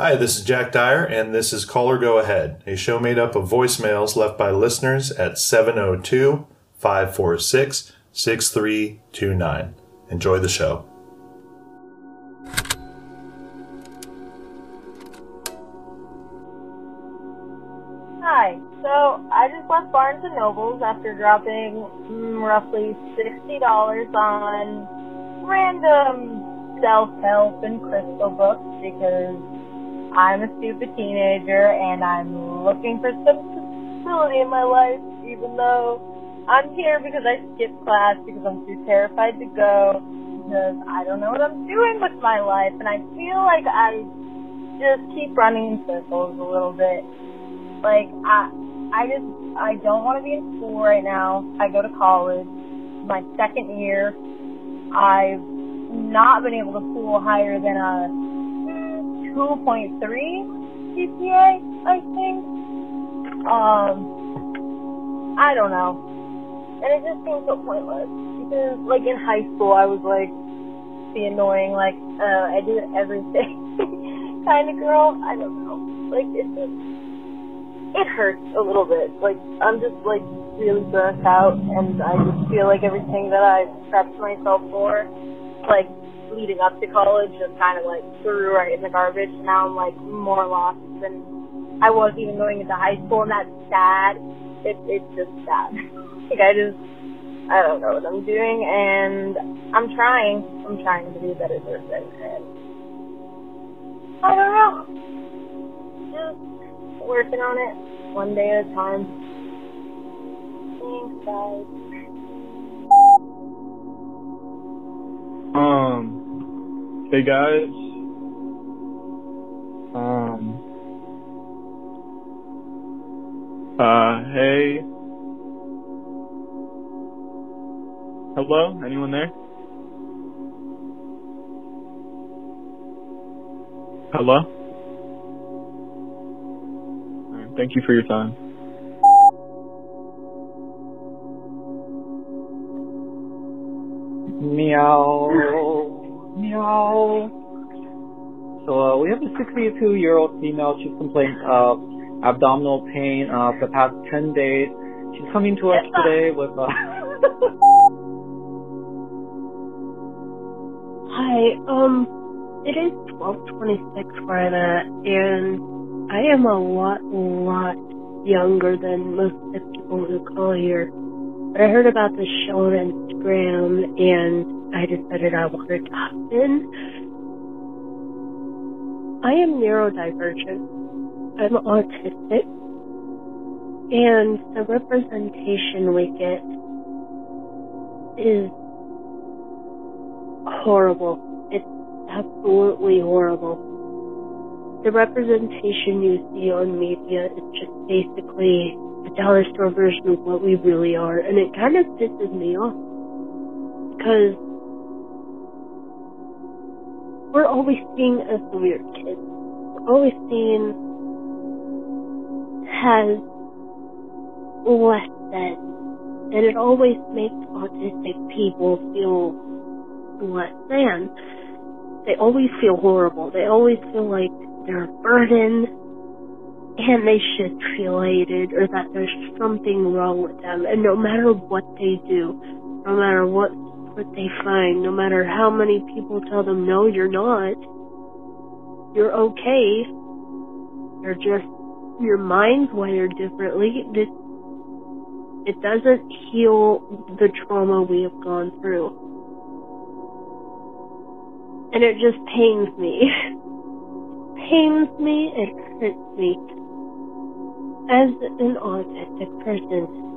Hi, 0.00 0.16
this 0.16 0.38
is 0.38 0.44
Jack 0.46 0.72
Dire, 0.72 1.04
and 1.04 1.34
this 1.34 1.52
is 1.52 1.66
Caller 1.66 1.98
Go 1.98 2.16
Ahead, 2.16 2.62
a 2.66 2.74
show 2.74 2.98
made 2.98 3.18
up 3.18 3.36
of 3.36 3.50
voicemails 3.50 4.16
left 4.16 4.38
by 4.38 4.50
listeners 4.50 5.10
at 5.12 5.36
702 5.36 6.46
546 6.78 7.92
6329. 8.10 9.74
Enjoy 10.08 10.38
the 10.38 10.48
show. 10.48 10.86
Hi. 18.22 18.58
So 18.80 19.28
I 19.30 19.48
just 19.54 19.68
left 19.68 19.92
Barnes 19.92 20.24
Nobles 20.34 20.80
after 20.80 21.14
dropping 21.14 21.74
mm, 22.08 22.40
roughly 22.40 22.96
sixty 23.18 23.58
dollars 23.58 24.08
on 24.14 25.44
random 25.44 26.80
self-help 26.80 27.62
and 27.62 27.82
crystal 27.82 28.30
books 28.30 28.64
because 28.80 29.59
I'm 30.16 30.42
a 30.42 30.48
stupid 30.58 30.94
teenager 30.96 31.70
and 31.70 32.02
I'm 32.04 32.64
looking 32.64 32.98
for 33.00 33.10
some 33.24 33.40
stability 34.02 34.40
in 34.40 34.50
my 34.50 34.64
life, 34.64 35.00
even 35.24 35.56
though 35.56 36.00
I'm 36.48 36.74
here 36.74 36.98
because 37.00 37.22
I 37.22 37.38
skipped 37.54 37.78
class 37.84 38.16
because 38.26 38.42
I'm 38.46 38.66
too 38.66 38.82
terrified 38.86 39.38
to 39.38 39.46
go 39.54 40.02
because 40.44 40.76
I 40.88 41.04
don't 41.04 41.20
know 41.20 41.30
what 41.30 41.40
I'm 41.40 41.66
doing 41.66 42.00
with 42.02 42.18
my 42.22 42.40
life 42.40 42.74
and 42.78 42.88
I 42.88 42.98
feel 43.14 43.38
like 43.44 43.66
I 43.70 44.02
just 44.82 45.02
keep 45.14 45.36
running 45.36 45.78
in 45.78 45.86
circles 45.86 46.38
a 46.38 46.42
little 46.42 46.72
bit. 46.72 47.04
Like 47.82 48.10
I 48.26 48.50
I 48.92 49.06
just 49.06 49.26
I 49.56 49.76
don't 49.78 50.02
want 50.02 50.18
to 50.18 50.24
be 50.24 50.34
in 50.34 50.58
school 50.58 50.82
right 50.82 51.04
now. 51.04 51.46
I 51.60 51.70
go 51.70 51.82
to 51.82 51.92
college. 51.96 52.46
My 53.06 53.22
second 53.36 53.78
year. 53.78 54.14
I've 54.92 55.40
not 55.94 56.42
been 56.42 56.54
able 56.54 56.74
to 56.74 56.80
pull 56.80 57.20
higher 57.20 57.60
than 57.60 57.76
a 57.76 58.19
2.3 59.34 60.00
GPA, 60.96 61.48
I 61.86 61.96
think. 62.00 62.44
Um, 63.46 65.36
I 65.38 65.54
don't 65.54 65.70
know. 65.70 65.96
And 66.82 66.90
it 66.96 67.02
just 67.04 67.20
seems 67.24 67.44
so 67.46 67.56
pointless 67.60 68.08
because, 68.44 68.78
like 68.88 69.04
in 69.04 69.16
high 69.16 69.44
school, 69.54 69.72
I 69.72 69.84
was 69.84 70.00
like 70.00 70.32
the 71.14 71.28
annoying, 71.28 71.72
like 71.72 71.96
uh, 72.20 72.56
I 72.56 72.60
do 72.64 72.80
everything 72.96 74.42
kind 74.48 74.70
of 74.70 74.76
girl. 74.80 75.20
I 75.24 75.36
don't 75.36 75.56
know. 75.64 75.76
Like 76.08 76.28
it's 76.32 76.48
just 76.56 76.74
it 77.96 78.06
hurts 78.16 78.42
a 78.56 78.62
little 78.62 78.86
bit. 78.86 79.12
Like 79.20 79.36
I'm 79.60 79.80
just 79.80 79.96
like 80.06 80.22
really 80.56 80.84
burnt 80.88 81.24
out, 81.26 81.58
and 81.58 82.00
I 82.00 82.16
just 82.16 82.48
feel 82.48 82.64
like 82.64 82.82
everything 82.82 83.28
that 83.30 83.44
I 83.44 83.68
prepped 83.92 84.16
myself 84.16 84.62
for, 84.72 85.04
like 85.68 85.88
leading 86.32 86.60
up 86.60 86.78
to 86.80 86.86
college, 86.88 87.30
just 87.38 87.52
kind 87.58 87.78
of 87.78 87.84
like 87.84 88.02
threw 88.22 88.54
right 88.54 88.72
in 88.72 88.82
the 88.82 88.90
garbage. 88.90 89.32
Now 89.42 89.66
I'm 89.68 89.76
like 89.76 89.96
more 89.96 90.46
lost 90.46 90.80
than 91.02 91.80
I 91.82 91.90
was 91.90 92.12
even 92.18 92.36
going 92.36 92.60
into 92.60 92.74
high 92.74 92.96
school, 93.06 93.22
and 93.22 93.32
that's 93.32 93.52
sad. 93.68 94.16
It, 94.64 94.76
it's 94.86 95.10
just 95.16 95.32
sad. 95.48 95.72
like 96.30 96.40
I 96.40 96.52
just 96.52 96.78
I 97.50 97.62
don't 97.66 97.80
know 97.80 97.98
what 97.98 98.06
I'm 98.06 98.22
doing, 98.24 98.62
and 98.62 99.34
I'm 99.74 99.90
trying. 99.96 100.44
I'm 100.66 100.78
trying 100.82 101.12
to 101.12 101.18
be 101.18 101.32
a 101.32 101.38
better 101.38 101.58
person, 101.60 102.04
and 102.20 102.44
I 104.22 104.34
don't 104.36 104.52
know. 104.54 104.86
Just 106.14 106.38
working 107.08 107.40
on 107.40 107.56
it 107.58 107.74
one 108.14 108.34
day 108.34 108.50
at 108.50 108.66
a 108.66 108.74
time. 108.74 109.08
Thanks, 110.78 111.26
guys. 111.26 111.79
Um, 115.54 116.22
hey 117.10 117.24
guys. 117.24 117.72
Um, 119.94 120.62
uh, 123.78 124.22
hey. 124.34 124.86
Hello? 128.36 128.76
Anyone 128.86 129.12
there? 129.12 129.32
Hello? 134.12 134.40
Alright, 137.32 137.50
thank 137.56 137.72
you 137.76 137.82
for 137.86 137.94
your 137.94 138.04
time. 138.04 138.36
Meow. 144.60 146.36
Meow. 146.36 147.30
So 148.66 148.72
uh, 148.78 148.96
we 148.98 149.08
have 149.08 149.22
a 149.22 149.32
62 149.38 149.94
year 149.94 150.18
old 150.18 150.38
female. 150.40 150.76
She's 150.82 150.92
complaining 150.98 151.40
of 151.48 151.80
abdominal 152.22 152.86
pain 152.92 153.30
uh, 153.30 153.52
for 153.58 153.66
the 153.66 153.72
past 153.72 153.94
10 154.10 154.34
days. 154.34 154.68
She's 155.16 155.24
coming 155.32 155.56
to 155.56 155.72
us 155.72 155.84
today 155.96 156.30
with. 156.30 156.50
Uh, 156.50 156.68
Hi, 161.10 161.56
um, 161.66 162.04
it 162.66 162.76
is 162.76 162.92
1226 163.16 164.12
where 164.28 164.44
I'm 164.44 164.52
at, 164.52 164.86
and 165.08 166.12
I 166.12 166.20
am 166.32 166.44
a 166.44 166.58
lot, 166.60 167.00
lot 167.02 167.76
younger 168.26 168.76
than 168.76 169.16
most 169.16 169.34
of 169.34 169.52
the 169.52 169.60
people 169.72 170.04
who 170.04 170.24
call 170.36 170.52
here. 170.52 170.92
But 171.52 171.62
I 171.62 171.68
heard 171.68 171.86
about 171.86 172.16
this 172.16 172.28
show 172.46 172.66
on 172.66 172.76
Instagram, 172.78 173.90
and 173.98 174.46
I 174.74 174.86
decided 174.86 175.34
I 175.34 175.46
wanted 175.46 175.86
to 175.86 175.92
hop 175.92 176.12
in. 176.32 176.70
I 179.22 179.32
am 179.32 179.60
neurodivergent. 179.60 180.64
I'm 181.40 181.56
autistic. 181.66 182.46
And 183.92 184.38
the 184.54 184.62
representation 184.68 185.92
we 185.92 186.14
get 186.16 186.40
is 188.16 188.48
horrible. 190.62 191.18
It's 191.50 191.66
absolutely 192.08 193.00
horrible. 193.00 193.58
The 194.84 194.92
representation 194.92 196.00
you 196.00 196.16
see 196.32 196.50
on 196.52 196.78
media 196.78 197.26
is 197.26 197.44
just 197.58 197.72
basically 197.88 198.78
a 199.04 199.10
dollar 199.16 199.44
store 199.52 199.70
version 199.70 200.08
of 200.08 200.20
what 200.20 200.40
we 200.42 200.54
really 200.54 200.96
are, 200.96 201.18
and 201.18 201.36
it 201.36 201.52
kind 201.54 201.76
of 201.76 201.84
pisses 201.98 202.32
me 202.32 202.56
off. 202.56 202.72
Because 203.98 204.38
we're 207.32 207.46
always 207.46 207.78
seen 207.96 208.20
as 208.26 208.40
the 208.50 208.58
weird 208.58 208.82
kids. 208.94 209.18
We're 209.18 209.86
always 209.88 210.14
seen 210.28 210.74
as 212.80 213.20
less 214.66 215.08
than. 215.30 215.56
And 216.32 216.46
it 216.46 216.56
always 216.56 216.96
makes 217.12 217.34
autistic 217.54 218.16
people 218.34 218.78
feel 218.94 219.34
less 220.26 220.54
than. 220.68 221.10
They 222.06 222.16
always 222.18 222.50
feel 222.60 222.76
horrible. 222.76 223.30
They 223.30 223.46
always 223.46 223.78
feel 223.92 224.08
like 224.10 224.30
they're 224.66 224.84
a 224.84 224.94
burden 225.02 225.66
and 226.78 227.06
they 227.06 227.20
should 227.36 227.58
feel 227.76 228.00
hated 228.02 228.52
or 228.54 228.66
that 228.68 228.88
there's 228.92 229.12
something 229.38 229.92
wrong 229.92 230.22
with 230.22 230.40
them. 230.40 230.64
And 230.66 230.82
no 230.82 230.96
matter 230.96 231.32
what 231.32 231.64
they 231.76 232.00
do, 232.08 232.40
no 232.86 232.96
matter 232.96 233.26
what 233.26 233.50
what 234.00 234.16
they 234.16 234.28
find, 234.42 234.82
no 234.82 234.90
matter 234.90 235.24
how 235.24 235.50
many 235.50 235.80
people 235.94 236.20
tell 236.30 236.42
them 236.42 236.66
no, 236.66 236.86
you're 236.86 237.10
not, 237.10 237.52
you're 238.96 239.12
okay. 239.12 239.84
You're 241.02 241.14
just 241.14 241.44
your 242.00 242.16
mind's 242.16 242.72
wired 242.72 243.14
differently. 243.16 243.84
This 243.92 244.08
it 245.46 245.60
doesn't 245.60 246.10
heal 246.32 246.80
the 247.18 247.28
trauma 247.44 247.82
we 247.82 248.02
have 248.02 248.16
gone 248.24 248.52
through. 248.60 248.88
And 251.72 251.84
it 251.84 251.94
just 252.00 252.18
pains 252.32 252.68
me. 252.78 253.04
pains 254.48 254.88
me, 254.98 255.32
it 255.36 255.52
hurts 255.76 256.16
me. 256.16 256.36
As 257.92 258.08
an 258.40 258.56
autistic 258.60 259.44
person, 259.44 260.09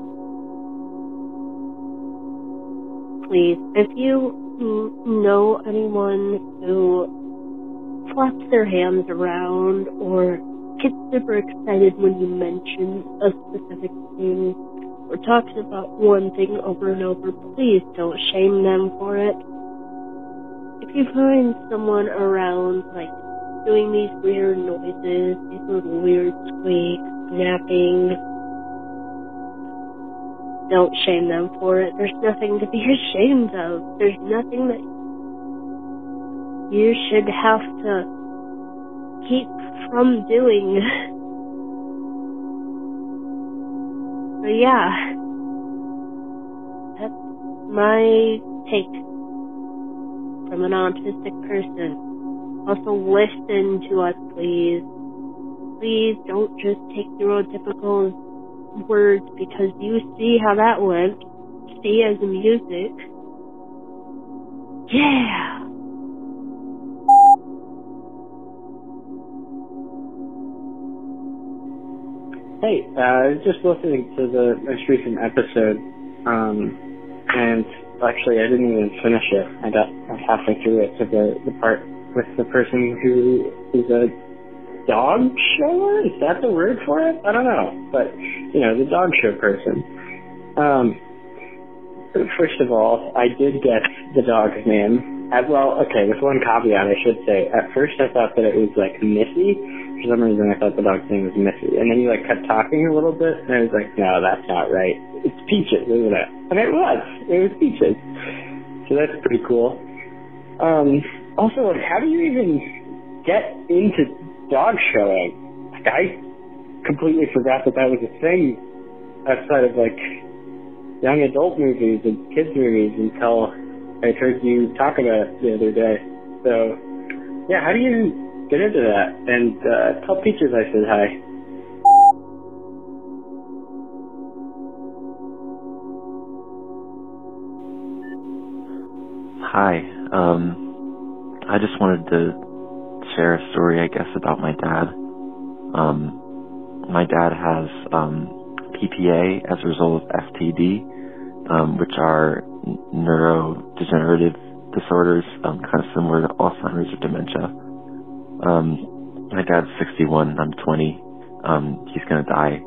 please, 3.34 3.58
if 3.74 3.90
you 3.98 4.30
know 5.10 5.58
anyone 5.66 6.38
who 6.62 7.10
flaps 8.14 8.38
their 8.52 8.64
hands 8.64 9.10
around 9.10 9.88
or 9.98 10.38
gets 10.78 10.94
super 11.10 11.42
excited 11.42 11.98
when 11.98 12.14
you 12.22 12.30
mention 12.30 13.02
a 13.26 13.34
specific 13.50 13.90
thing 14.22 14.54
or 15.10 15.18
talks 15.26 15.50
about 15.58 15.90
one 15.98 16.30
thing 16.38 16.62
over 16.62 16.94
and 16.94 17.02
over, 17.02 17.34
please 17.58 17.82
don't 17.98 18.22
shame 18.30 18.62
them 18.62 18.94
for 19.02 19.18
it. 19.18 19.34
If 20.86 20.94
you 20.94 21.10
find 21.10 21.58
someone 21.74 22.10
around, 22.10 22.86
like, 22.94 23.10
doing 23.66 23.90
these 23.90 24.14
weird 24.22 24.62
noises, 24.62 25.42
these 25.50 25.66
little 25.66 26.06
weird 26.06 26.38
squeaks, 26.54 27.10
napping, 27.34 28.14
don't 30.74 30.94
shame 31.06 31.30
them 31.30 31.52
for 31.60 31.81
it. 31.81 31.96
There's 31.98 32.14
nothing 32.22 32.60
to 32.62 32.68
be 32.70 32.84
ashamed 33.16 33.54
of. 33.56 33.84
There's 34.00 34.18
nothing 34.22 34.70
that 34.70 34.81
you 36.70 36.96
should 37.10 37.28
have 37.30 37.62
to 37.84 38.08
keep 39.28 39.50
from 39.90 40.24
doing. 40.28 40.81
but 44.42 44.50
yeah, 44.50 44.92
that's 47.00 47.16
my 47.68 48.42
take 48.72 48.90
from 50.48 50.64
an 50.64 50.72
autistic 50.72 51.34
person. 51.42 51.98
Also 52.66 52.94
listen 52.94 53.81
to 53.90 54.02
us, 54.02 54.16
please. 54.36 54.84
Please 55.80 56.18
don't 56.28 56.52
just 56.62 56.81
take 56.96 57.10
neurotypical 57.22 58.16
words 58.88 59.24
because 59.38 59.72
you 59.80 60.00
see 60.18 60.38
how 60.42 60.56
that 60.56 60.81
went. 60.81 61.18
See 61.84 62.04
as 62.04 62.20
music. 62.22 62.94
Yeah. 64.92 65.60
Hey, 72.64 72.88
uh, 72.96 73.02
I 73.02 73.28
was 73.36 73.44
just 73.44 73.60
listening 73.66 74.08
to 74.16 74.31
the 74.31 74.56
most 74.64 74.88
recent 74.88 75.20
episode, 75.20 75.75
um, 76.24 76.72
and 77.28 77.66
actually 78.00 78.40
I 78.40 78.48
didn't 78.48 78.72
even 78.72 78.90
finish 79.04 79.28
it. 79.36 79.48
I 79.64 79.70
got 79.70 79.92
halfway 80.24 80.56
through 80.64 80.80
it 80.88 80.98
to 81.00 81.06
the, 81.06 81.36
the 81.44 81.52
part 81.60 81.84
with 82.16 82.25
the 82.38 82.46
person 82.46 82.96
who 83.04 83.52
is 83.75 83.84
a 83.92 84.08
dog 84.88 85.34
shower? 85.58 86.02
Is 86.06 86.16
that 86.22 86.42
the 86.42 86.52
word 86.52 86.78
for 86.86 87.00
it? 87.00 87.22
I 87.26 87.32
don't 87.32 87.46
know. 87.46 87.90
But, 87.92 88.16
you 88.18 88.62
know, 88.62 88.78
the 88.78 88.90
dog 88.90 89.12
show 89.22 89.34
person. 89.40 89.84
Um, 90.58 91.00
first 92.38 92.60
of 92.62 92.72
all, 92.72 93.12
I 93.16 93.28
did 93.28 93.64
get 93.64 93.82
the 94.16 94.22
dog's 94.22 94.66
name. 94.66 95.32
Uh, 95.34 95.42
well, 95.50 95.82
okay, 95.88 96.06
with 96.08 96.22
one 96.22 96.40
caveat 96.44 96.88
I 96.88 96.98
should 97.02 97.18
say. 97.26 97.50
At 97.50 97.74
first 97.74 97.98
I 97.98 98.12
thought 98.14 98.36
that 98.36 98.46
it 98.46 98.56
was 98.56 98.70
like 98.78 99.02
Missy 99.02 99.58
for 100.04 100.12
some 100.12 100.22
reason 100.22 100.52
I 100.52 100.60
thought 100.60 100.76
the 100.76 100.84
dog's 100.84 101.08
name 101.10 101.32
was 101.32 101.38
Missy. 101.40 101.80
And 101.80 101.88
then 101.88 102.04
you 102.04 102.12
like 102.12 102.28
kept 102.28 102.44
talking 102.46 102.88
a 102.88 102.94
little 102.94 103.16
bit 103.16 103.40
and 103.40 103.52
I 103.52 103.60
was 103.64 103.72
like, 103.72 103.96
no, 103.98 104.20
that's 104.20 104.44
not 104.52 104.68
right. 104.68 105.00
It's 105.24 105.40
Peaches, 105.48 105.88
isn't 105.88 106.12
it? 106.12 106.28
And 106.52 106.60
it 106.60 106.70
was. 106.70 107.00
It 107.32 107.40
was 107.40 107.54
Peaches. 107.56 107.96
So 108.92 109.00
that's 109.00 109.16
pretty 109.24 109.42
cool. 109.48 109.80
Um, 110.60 111.00
also, 111.40 111.72
like, 111.72 111.82
how 111.88 112.04
do 112.04 112.08
you 112.12 112.20
even 112.28 113.24
get 113.24 113.56
into 113.72 114.12
dog 114.54 114.78
showing? 114.94 115.34
Like, 115.74 115.88
I 115.90 116.02
completely 116.86 117.26
forgot 117.34 117.66
that 117.66 117.74
that 117.74 117.90
was 117.90 117.98
a 118.06 118.14
thing 118.22 118.62
outside 119.26 119.66
of 119.66 119.74
like 119.74 119.98
young 121.02 121.26
adult 121.26 121.58
movies 121.58 122.06
and 122.06 122.22
kids 122.38 122.54
movies 122.54 122.94
until 122.94 123.50
I 124.06 124.14
heard 124.14 124.46
you 124.46 124.70
talk 124.78 125.02
about 125.02 125.34
it 125.34 125.42
the 125.42 125.58
other 125.58 125.72
day. 125.74 125.98
So, 126.46 126.78
yeah, 127.50 127.66
how 127.66 127.74
do 127.74 127.80
you 127.80 128.24
get 128.54 128.62
into 128.62 128.82
that. 128.82 129.18
And 129.28 129.58
uh, 129.66 130.06
tell 130.06 130.22
Peaches 130.22 130.54
I 130.54 130.70
said 130.72 130.86
hi. 130.86 131.08
Hi. 139.42 139.78
Um, 140.12 141.40
I 141.50 141.58
just 141.58 141.80
wanted 141.80 142.06
to 142.10 142.53
share 143.15 143.36
a 143.36 143.51
story, 143.51 143.80
I 143.81 143.88
guess, 143.88 144.07
about 144.15 144.39
my 144.39 144.54
dad. 144.54 144.88
Um, 145.75 146.33
my 146.89 147.06
dad 147.06 147.33
has 147.33 147.69
um, 147.94 148.30
PPA 148.75 149.42
as 149.51 149.60
a 149.63 149.68
result 149.68 150.04
of 150.04 150.10
FTD, 150.10 151.01
um, 151.51 151.77
which 151.80 151.94
are 151.98 152.44
neurodegenerative 152.94 154.36
disorders, 154.80 155.25
um, 155.45 155.60
kind 155.60 155.80
of 155.80 155.86
similar 155.95 156.21
to 156.27 156.33
Alzheimer's 156.36 156.94
or 156.94 156.98
dementia. 157.01 157.54
Um, 158.48 159.30
my 159.31 159.44
dad's 159.44 159.68
61. 159.80 160.39
I'm 160.39 160.54
20. 160.54 161.01
Um, 161.45 161.86
he's 161.94 162.04
gonna 162.10 162.24
die, 162.24 162.60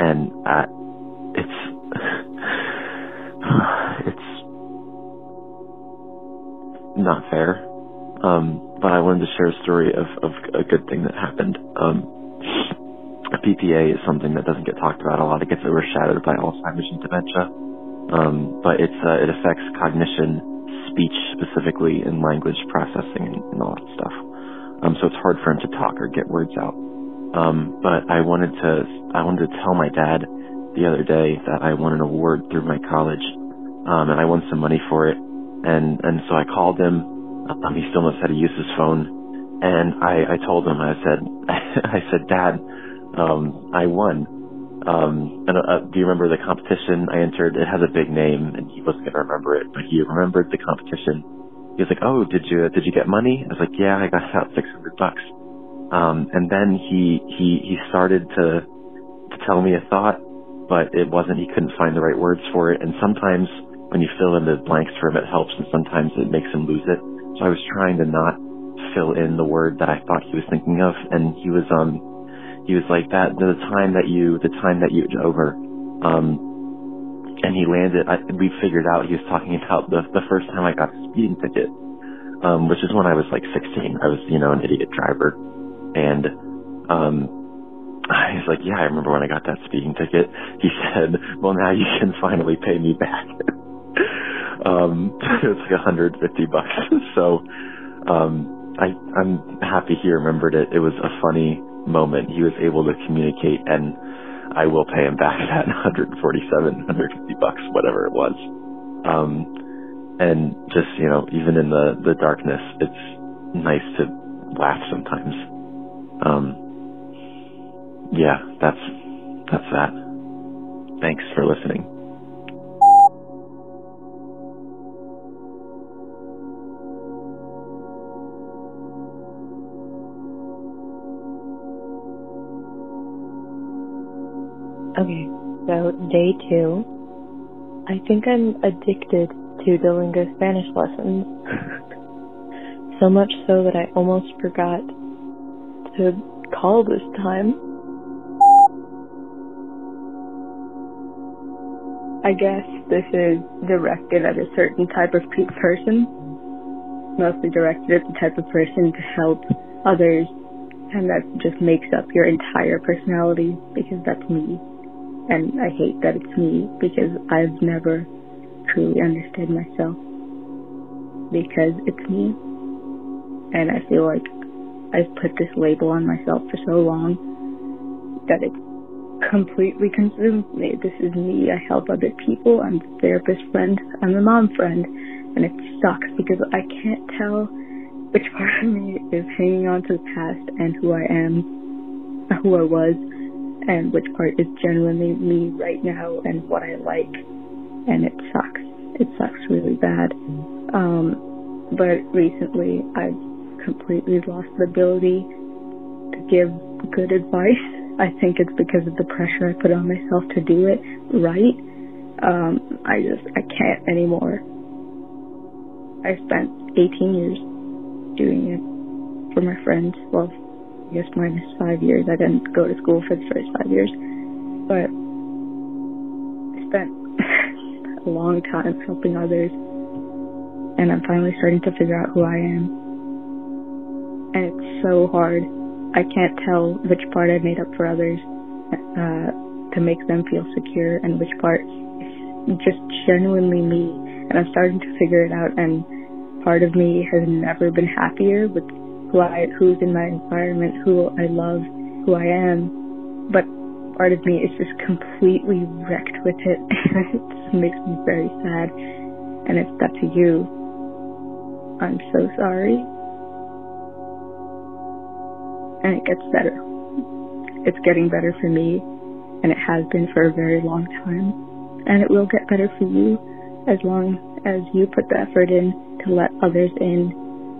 and 0.00 0.32
uh, 0.46 0.66
it's 1.34 1.58
it's 4.08 4.44
not 6.98 7.24
fair. 7.30 7.64
Um, 8.24 8.73
but 8.84 8.92
I 8.92 9.00
wanted 9.00 9.24
to 9.24 9.32
share 9.40 9.48
a 9.48 9.62
story 9.64 9.88
of, 9.96 10.04
of 10.20 10.32
a 10.60 10.64
good 10.68 10.84
thing 10.92 11.08
that 11.08 11.16
happened. 11.16 11.56
Um, 11.80 12.04
PPA 13.32 13.92
is 13.96 14.00
something 14.06 14.34
that 14.34 14.44
doesn't 14.44 14.64
get 14.68 14.76
talked 14.76 15.00
about 15.00 15.20
a 15.20 15.24
lot. 15.24 15.40
It 15.40 15.48
gets 15.48 15.64
overshadowed 15.64 16.24
by 16.24 16.36
Alzheimer's 16.36 16.88
and 16.92 17.00
dementia. 17.00 17.44
Um, 18.12 18.60
but 18.62 18.80
it's 18.80 19.00
uh, 19.04 19.24
it 19.24 19.28
affects 19.32 19.64
cognition, 19.80 20.40
speech 20.92 21.16
specifically, 21.36 22.04
and 22.04 22.20
language 22.20 22.60
processing 22.68 23.24
and, 23.24 23.40
and 23.56 23.60
all 23.64 23.72
that 23.76 23.88
stuff. 23.96 24.14
Um, 24.84 24.96
so 25.00 25.08
it's 25.08 25.20
hard 25.24 25.40
for 25.44 25.52
him 25.56 25.60
to 25.64 25.68
talk 25.80 25.96
or 25.96 26.08
get 26.08 26.28
words 26.28 26.52
out. 26.60 26.76
Um, 26.76 27.80
but 27.82 28.04
I 28.12 28.20
wanted 28.20 28.52
to, 28.52 28.72
I 29.16 29.24
wanted 29.24 29.48
to 29.48 29.56
tell 29.64 29.74
my 29.74 29.88
dad 29.88 30.28
the 30.76 30.84
other 30.88 31.04
day 31.04 31.40
that 31.48 31.64
I 31.64 31.74
won 31.74 31.94
an 31.94 32.00
award 32.00 32.44
through 32.52 32.68
my 32.68 32.78
college, 32.88 33.24
um, 33.88 34.12
and 34.12 34.20
I 34.20 34.24
won 34.24 34.44
some 34.50 34.60
money 34.60 34.80
for 34.88 35.08
it. 35.08 35.16
And, 35.16 36.00
and 36.04 36.20
so 36.28 36.36
I 36.36 36.44
called 36.44 36.78
him. 36.80 37.13
Um, 37.48 37.74
he 37.74 37.84
still 37.90 38.02
knows 38.02 38.16
how 38.20 38.28
to 38.28 38.34
use 38.34 38.52
his 38.56 38.66
phone. 38.76 39.10
And 39.62 39.94
I, 40.00 40.34
I 40.34 40.46
told 40.46 40.66
him, 40.66 40.80
I 40.80 40.94
said, 41.04 41.20
I 41.48 42.00
said, 42.10 42.26
Dad, 42.28 42.60
um, 43.16 43.68
I 43.72 43.86
won. 43.86 44.28
Um, 44.86 45.32
and 45.46 45.56
uh, 45.58 45.80
do 45.92 45.98
you 45.98 46.06
remember 46.06 46.28
the 46.28 46.42
competition 46.44 47.08
I 47.12 47.22
entered? 47.22 47.56
It 47.56 47.66
has 47.66 47.80
a 47.82 47.92
big 47.92 48.10
name, 48.10 48.52
and 48.56 48.70
he 48.74 48.82
wasn't 48.86 49.06
to 49.06 49.12
remember 49.18 49.56
it, 49.56 49.68
but 49.74 49.84
he 49.90 50.02
remembered 50.02 50.48
the 50.50 50.58
competition 50.58 51.22
he 51.76 51.82
was 51.82 51.90
like, 51.90 52.02
"Oh, 52.02 52.24
did 52.24 52.46
you 52.50 52.68
did 52.70 52.84
you 52.86 52.92
get 52.92 53.08
money?" 53.08 53.44
I 53.44 53.52
was 53.52 53.60
like, 53.60 53.78
"Yeah, 53.78 53.96
I 53.96 54.08
got 54.08 54.34
out 54.34 54.50
six 54.54 54.68
hundred 54.72 54.94
bucks." 54.98 55.22
Um, 55.90 56.28
and 56.32 56.50
then 56.50 56.78
he 56.90 57.22
he 57.28 57.60
he 57.64 57.76
started 57.88 58.28
to 58.36 58.68
to 59.32 59.38
tell 59.46 59.62
me 59.62 59.74
a 59.74 59.84
thought, 59.90 60.20
but 60.68 60.94
it 60.94 61.10
wasn't. 61.10 61.38
He 61.40 61.48
couldn't 61.48 61.76
find 61.78 61.96
the 61.96 62.02
right 62.02 62.18
words 62.18 62.42
for 62.52 62.72
it. 62.72 62.82
And 62.82 62.94
sometimes 63.00 63.48
when 63.90 64.02
you 64.02 64.08
fill 64.18 64.36
in 64.36 64.46
the 64.46 64.62
blanks 64.66 64.92
for 65.00 65.10
him, 65.10 65.18
it 65.18 65.26
helps, 65.30 65.54
and 65.58 65.66
sometimes 65.72 66.12
it 66.16 66.30
makes 66.30 66.50
him 66.52 66.66
lose 66.66 66.84
it. 66.88 67.00
So 67.38 67.46
I 67.46 67.50
was 67.50 67.62
trying 67.72 67.98
to 67.98 68.06
not 68.06 68.36
fill 68.94 69.12
in 69.12 69.36
the 69.36 69.44
word 69.44 69.78
that 69.80 69.88
I 69.90 70.00
thought 70.06 70.24
he 70.30 70.36
was 70.36 70.46
thinking 70.50 70.80
of, 70.82 70.94
and 71.10 71.34
he 71.42 71.50
was 71.50 71.64
um 71.70 72.02
he 72.66 72.74
was 72.74 72.84
like 72.90 73.10
that 73.10 73.36
the 73.36 73.54
time 73.74 73.94
that 73.94 74.08
you 74.08 74.38
the 74.42 74.50
time 74.62 74.80
that 74.80 74.92
you 74.92 75.06
over 75.24 75.54
um 76.02 76.40
and 77.42 77.54
he 77.56 77.66
landed. 77.66 78.06
I, 78.08 78.18
we 78.32 78.50
figured 78.62 78.86
out 78.86 79.06
he 79.06 79.14
was 79.14 79.26
talking 79.28 79.56
about 79.56 79.90
the 79.90 80.02
the 80.12 80.22
first 80.30 80.46
time 80.48 80.64
I 80.64 80.74
got 80.74 80.90
a 80.90 80.98
speeding 81.10 81.36
ticket, 81.42 81.70
um, 82.42 82.68
which 82.68 82.82
is 82.84 82.92
when 82.94 83.06
I 83.06 83.14
was 83.14 83.26
like 83.32 83.44
16. 83.54 83.98
I 84.02 84.08
was, 84.08 84.20
you 84.28 84.38
know, 84.38 84.52
an 84.52 84.62
idiot 84.64 84.90
driver, 84.90 85.38
and 85.94 86.26
um, 86.90 87.30
he's 88.34 88.48
like, 88.48 88.60
"Yeah, 88.64 88.78
I 88.78 88.84
remember 88.90 89.12
when 89.12 89.22
I 89.22 89.28
got 89.28 89.44
that 89.46 89.58
speeding 89.66 89.94
ticket." 89.94 90.30
He 90.60 90.70
said, 90.94 91.16
"Well, 91.42 91.54
now 91.54 91.72
you 91.72 91.86
can 92.00 92.14
finally 92.20 92.56
pay 92.60 92.78
me 92.78 92.94
back." 92.98 93.26
um, 94.64 95.14
it 95.20 95.46
was 95.48 95.58
like 95.62 95.72
150 95.86 96.46
bucks. 96.46 96.68
so, 97.16 97.40
um, 98.06 98.50
I 98.78 98.96
I'm 99.18 99.44
happy 99.60 99.96
he 100.02 100.10
remembered 100.10 100.54
it. 100.54 100.70
It 100.72 100.80
was 100.80 100.94
a 101.02 101.10
funny 101.22 101.64
moment. 101.86 102.30
He 102.30 102.42
was 102.42 102.54
able 102.60 102.84
to 102.86 102.94
communicate 103.06 103.62
and 103.66 103.96
I 104.52 104.66
will 104.66 104.86
pay 104.86 105.04
him 105.06 105.16
back 105.16 105.38
that 105.50 105.66
147, 105.68 106.76
150 106.86 107.34
bucks, 107.40 107.62
whatever 107.70 108.06
it 108.06 108.12
was. 108.12 108.34
Um, 109.04 109.48
and 110.18 110.56
just, 110.72 110.88
you 110.98 111.08
know, 111.08 111.26
even 111.32 111.56
in 111.58 111.70
the, 111.70 111.96
the 112.04 112.14
darkness, 112.20 112.60
it's 112.80 112.94
nice 113.54 113.82
to 113.98 114.06
laugh 114.58 114.80
sometimes. 114.90 115.34
Um, 116.24 116.58
yeah, 118.12 118.38
that's, 118.60 118.78
that's 119.52 119.64
that. 119.72 119.92
Thanks 121.00 121.24
for 121.34 121.46
listening. 121.46 121.93
So 135.66 135.92
day 136.12 136.32
two. 136.48 136.84
I 137.88 138.00
think 138.08 138.26
I'm 138.26 138.56
addicted 138.64 139.28
to 139.64 139.78
Duolingo 139.78 140.24
Spanish 140.36 140.68
lessons. 140.74 141.24
so 143.00 143.10
much 143.10 143.32
so 143.46 143.64
that 143.64 143.76
I 143.76 143.90
almost 143.94 144.26
forgot 144.40 144.80
to 145.96 146.12
call 146.52 146.84
this 146.84 147.02
time. 147.16 147.54
I 152.24 152.32
guess 152.32 152.64
this 152.88 153.04
is 153.12 153.38
directed 153.68 154.24
at 154.24 154.38
a 154.38 154.48
certain 154.56 154.86
type 154.88 155.12
of 155.12 155.22
person. 155.60 156.08
Mostly 157.18 157.50
directed 157.50 158.00
at 158.00 158.06
the 158.08 158.16
type 158.18 158.38
of 158.38 158.48
person 158.48 158.92
to 158.92 159.02
help 159.16 159.44
others, 159.84 160.26
and 160.92 161.08
that 161.10 161.20
just 161.42 161.60
makes 161.60 161.86
up 161.96 162.06
your 162.14 162.24
entire 162.24 162.78
personality 162.80 163.56
because 163.74 164.00
that's 164.06 164.24
me. 164.30 164.58
And 165.28 165.60
I 165.60 165.70
hate 165.70 166.00
that 166.02 166.16
it's 166.16 166.36
me 166.36 166.68
because 166.80 167.16
I've 167.30 167.62
never 167.62 168.06
truly 168.72 169.00
understood 169.00 169.48
myself 169.48 169.96
because 171.32 171.74
it's 171.86 172.04
me. 172.10 172.36
And 173.56 173.70
I 173.70 173.80
feel 173.88 174.04
like 174.04 174.24
I've 174.92 175.10
put 175.16 175.32
this 175.38 175.48
label 175.56 175.88
on 175.88 176.06
myself 176.06 176.42
for 176.50 176.58
so 176.66 176.84
long 176.84 177.16
that 178.28 178.42
it's 178.42 179.30
completely 179.30 179.88
consumed 179.94 180.44
me. 180.54 180.76
This 180.82 180.94
is 181.00 181.14
me. 181.14 181.48
I 181.50 181.58
help 181.68 181.88
other 181.88 182.10
people. 182.26 182.60
I'm 182.60 182.78
the 182.78 182.98
therapist 183.00 183.40
friend. 183.52 183.80
I'm 184.02 184.12
the 184.12 184.20
mom 184.20 184.50
friend. 184.54 184.84
And 184.84 185.44
it 185.44 185.52
sucks 185.80 186.06
because 186.16 186.38
I 186.52 186.60
can't 186.82 187.08
tell 187.18 187.48
which 188.12 188.26
part 188.36 188.50
of 188.62 188.70
me 188.70 189.00
is 189.10 189.24
hanging 189.36 189.66
on 189.66 189.82
to 189.84 189.98
the 189.98 190.04
past 190.14 190.46
and 190.58 190.76
who 190.76 190.92
I 190.92 191.02
am, 191.10 192.28
who 192.42 192.54
I 192.54 192.62
was, 192.62 192.94
and 193.68 193.92
which 193.92 194.06
part 194.16 194.38
is 194.38 194.46
genuinely 194.62 195.14
me 195.14 195.50
right 195.56 195.82
now 195.82 196.20
and 196.24 196.48
what 196.48 196.62
I 196.62 196.76
like. 196.76 197.12
And 197.88 198.04
it 198.04 198.14
sucks. 198.32 198.60
It 199.00 199.08
sucks 199.18 199.40
really 199.50 199.74
bad. 199.74 200.12
Um, 200.72 201.68
but 201.72 202.02
recently 202.14 202.82
I've 202.96 203.16
completely 203.64 204.20
lost 204.26 204.48
the 204.58 204.64
ability 204.64 205.24
to 206.12 206.18
give 206.30 206.50
good 206.92 207.12
advice. 207.12 207.64
I 207.98 208.10
think 208.20 208.38
it's 208.38 208.52
because 208.56 208.86
of 208.86 208.96
the 208.96 209.04
pressure 209.04 209.50
I 209.50 209.52
put 209.60 209.72
on 209.72 209.88
myself 209.88 210.24
to 210.34 210.40
do 210.40 210.66
it 210.66 210.80
right. 211.14 211.56
Um, 212.22 212.80
I 212.86 213.00
just, 213.02 213.26
I 213.36 213.42
can't 213.42 213.88
anymore. 213.88 214.40
I 216.04 216.16
spent 216.26 216.50
18 216.76 217.14
years 217.14 217.38
doing 218.18 218.42
it 218.52 219.34
for 219.34 219.40
my 219.40 219.56
friends. 219.64 219.94
Well, 220.12 220.28
guess 220.94 221.10
minus 221.16 221.42
five 221.58 221.82
years. 221.82 222.06
I 222.06 222.14
didn't 222.14 222.54
go 222.54 222.70
to 222.70 222.74
school 222.78 223.02
for 223.06 223.16
the 223.18 223.26
first 223.34 223.50
five 223.58 223.66
years. 223.66 223.90
But 224.70 224.86
I 224.86 226.62
spent 226.70 226.94
a 228.06 228.10
long 228.10 228.40
time 228.50 228.78
helping 228.86 229.18
others. 229.18 229.50
And 230.78 230.90
I'm 230.90 231.02
finally 231.02 231.34
starting 231.38 231.60
to 231.66 231.72
figure 231.74 231.98
out 231.98 232.14
who 232.14 232.22
I 232.22 232.38
am. 232.38 232.64
And 234.38 234.44
it's 234.54 234.82
so 234.86 235.10
hard. 235.10 235.42
I 235.94 236.02
can't 236.02 236.38
tell 236.46 236.78
which 236.86 237.02
part 237.12 237.30
I 237.30 237.38
made 237.38 237.58
up 237.58 237.70
for 237.74 237.86
others 237.86 238.18
uh, 238.74 239.30
to 239.74 239.78
make 239.82 239.98
them 240.06 240.22
feel 240.30 240.46
secure 240.54 240.98
and 241.02 241.18
which 241.18 241.30
part 241.42 241.62
is 241.62 242.58
just 242.62 242.78
genuinely 243.06 243.62
me. 243.62 243.90
And 244.30 244.38
I'm 244.38 244.50
starting 244.50 244.78
to 244.78 244.90
figure 244.98 245.26
it 245.26 245.32
out 245.32 245.54
and 245.58 245.84
part 246.42 246.62
of 246.62 246.74
me 246.74 247.06
has 247.10 247.22
never 247.26 247.70
been 247.70 247.86
happier 247.86 248.48
with 248.48 248.64
who 249.14 249.20
I, 249.20 249.46
who's 249.56 249.78
in 249.80 249.94
my 249.94 250.10
environment, 250.10 250.74
who 250.82 251.06
I 251.14 251.30
love, 251.30 251.62
who 252.02 252.18
I 252.18 252.26
am. 252.26 253.30
But 253.30 253.46
part 253.94 254.10
of 254.10 254.18
me 254.26 254.42
is 254.42 254.50
just 254.58 254.74
completely 254.82 255.62
wrecked 255.86 256.18
with 256.26 256.34
it. 256.42 256.58
it 257.14 257.22
just 257.22 257.54
makes 257.54 257.78
me 257.86 257.94
very 258.02 258.26
sad. 258.42 258.74
And 259.46 259.54
it's 259.54 259.70
if 259.70 259.78
that's 259.78 260.02
you, 260.18 260.42
I'm 261.78 262.02
so 262.10 262.26
sorry. 262.34 262.74
And 265.86 265.94
it 265.94 266.04
gets 266.10 266.26
better. 266.34 266.58
It's 267.70 267.78
getting 267.86 268.10
better 268.10 268.34
for 268.42 268.50
me, 268.50 268.82
and 269.46 269.52
it 269.54 269.58
has 269.62 269.86
been 269.94 270.10
for 270.12 270.26
a 270.26 270.32
very 270.34 270.60
long 270.60 270.90
time. 271.06 271.86
And 271.86 272.02
it 272.02 272.10
will 272.10 272.26
get 272.26 272.48
better 272.48 272.66
for 272.82 272.88
you 272.90 273.14
as 273.70 273.78
long 273.84 274.18
as 274.42 274.58
you 274.74 274.88
put 274.90 275.06
the 275.08 275.22
effort 275.22 275.54
in 275.54 275.70
to 276.02 276.10
let 276.10 276.34
others 276.42 276.72
in 276.80 277.14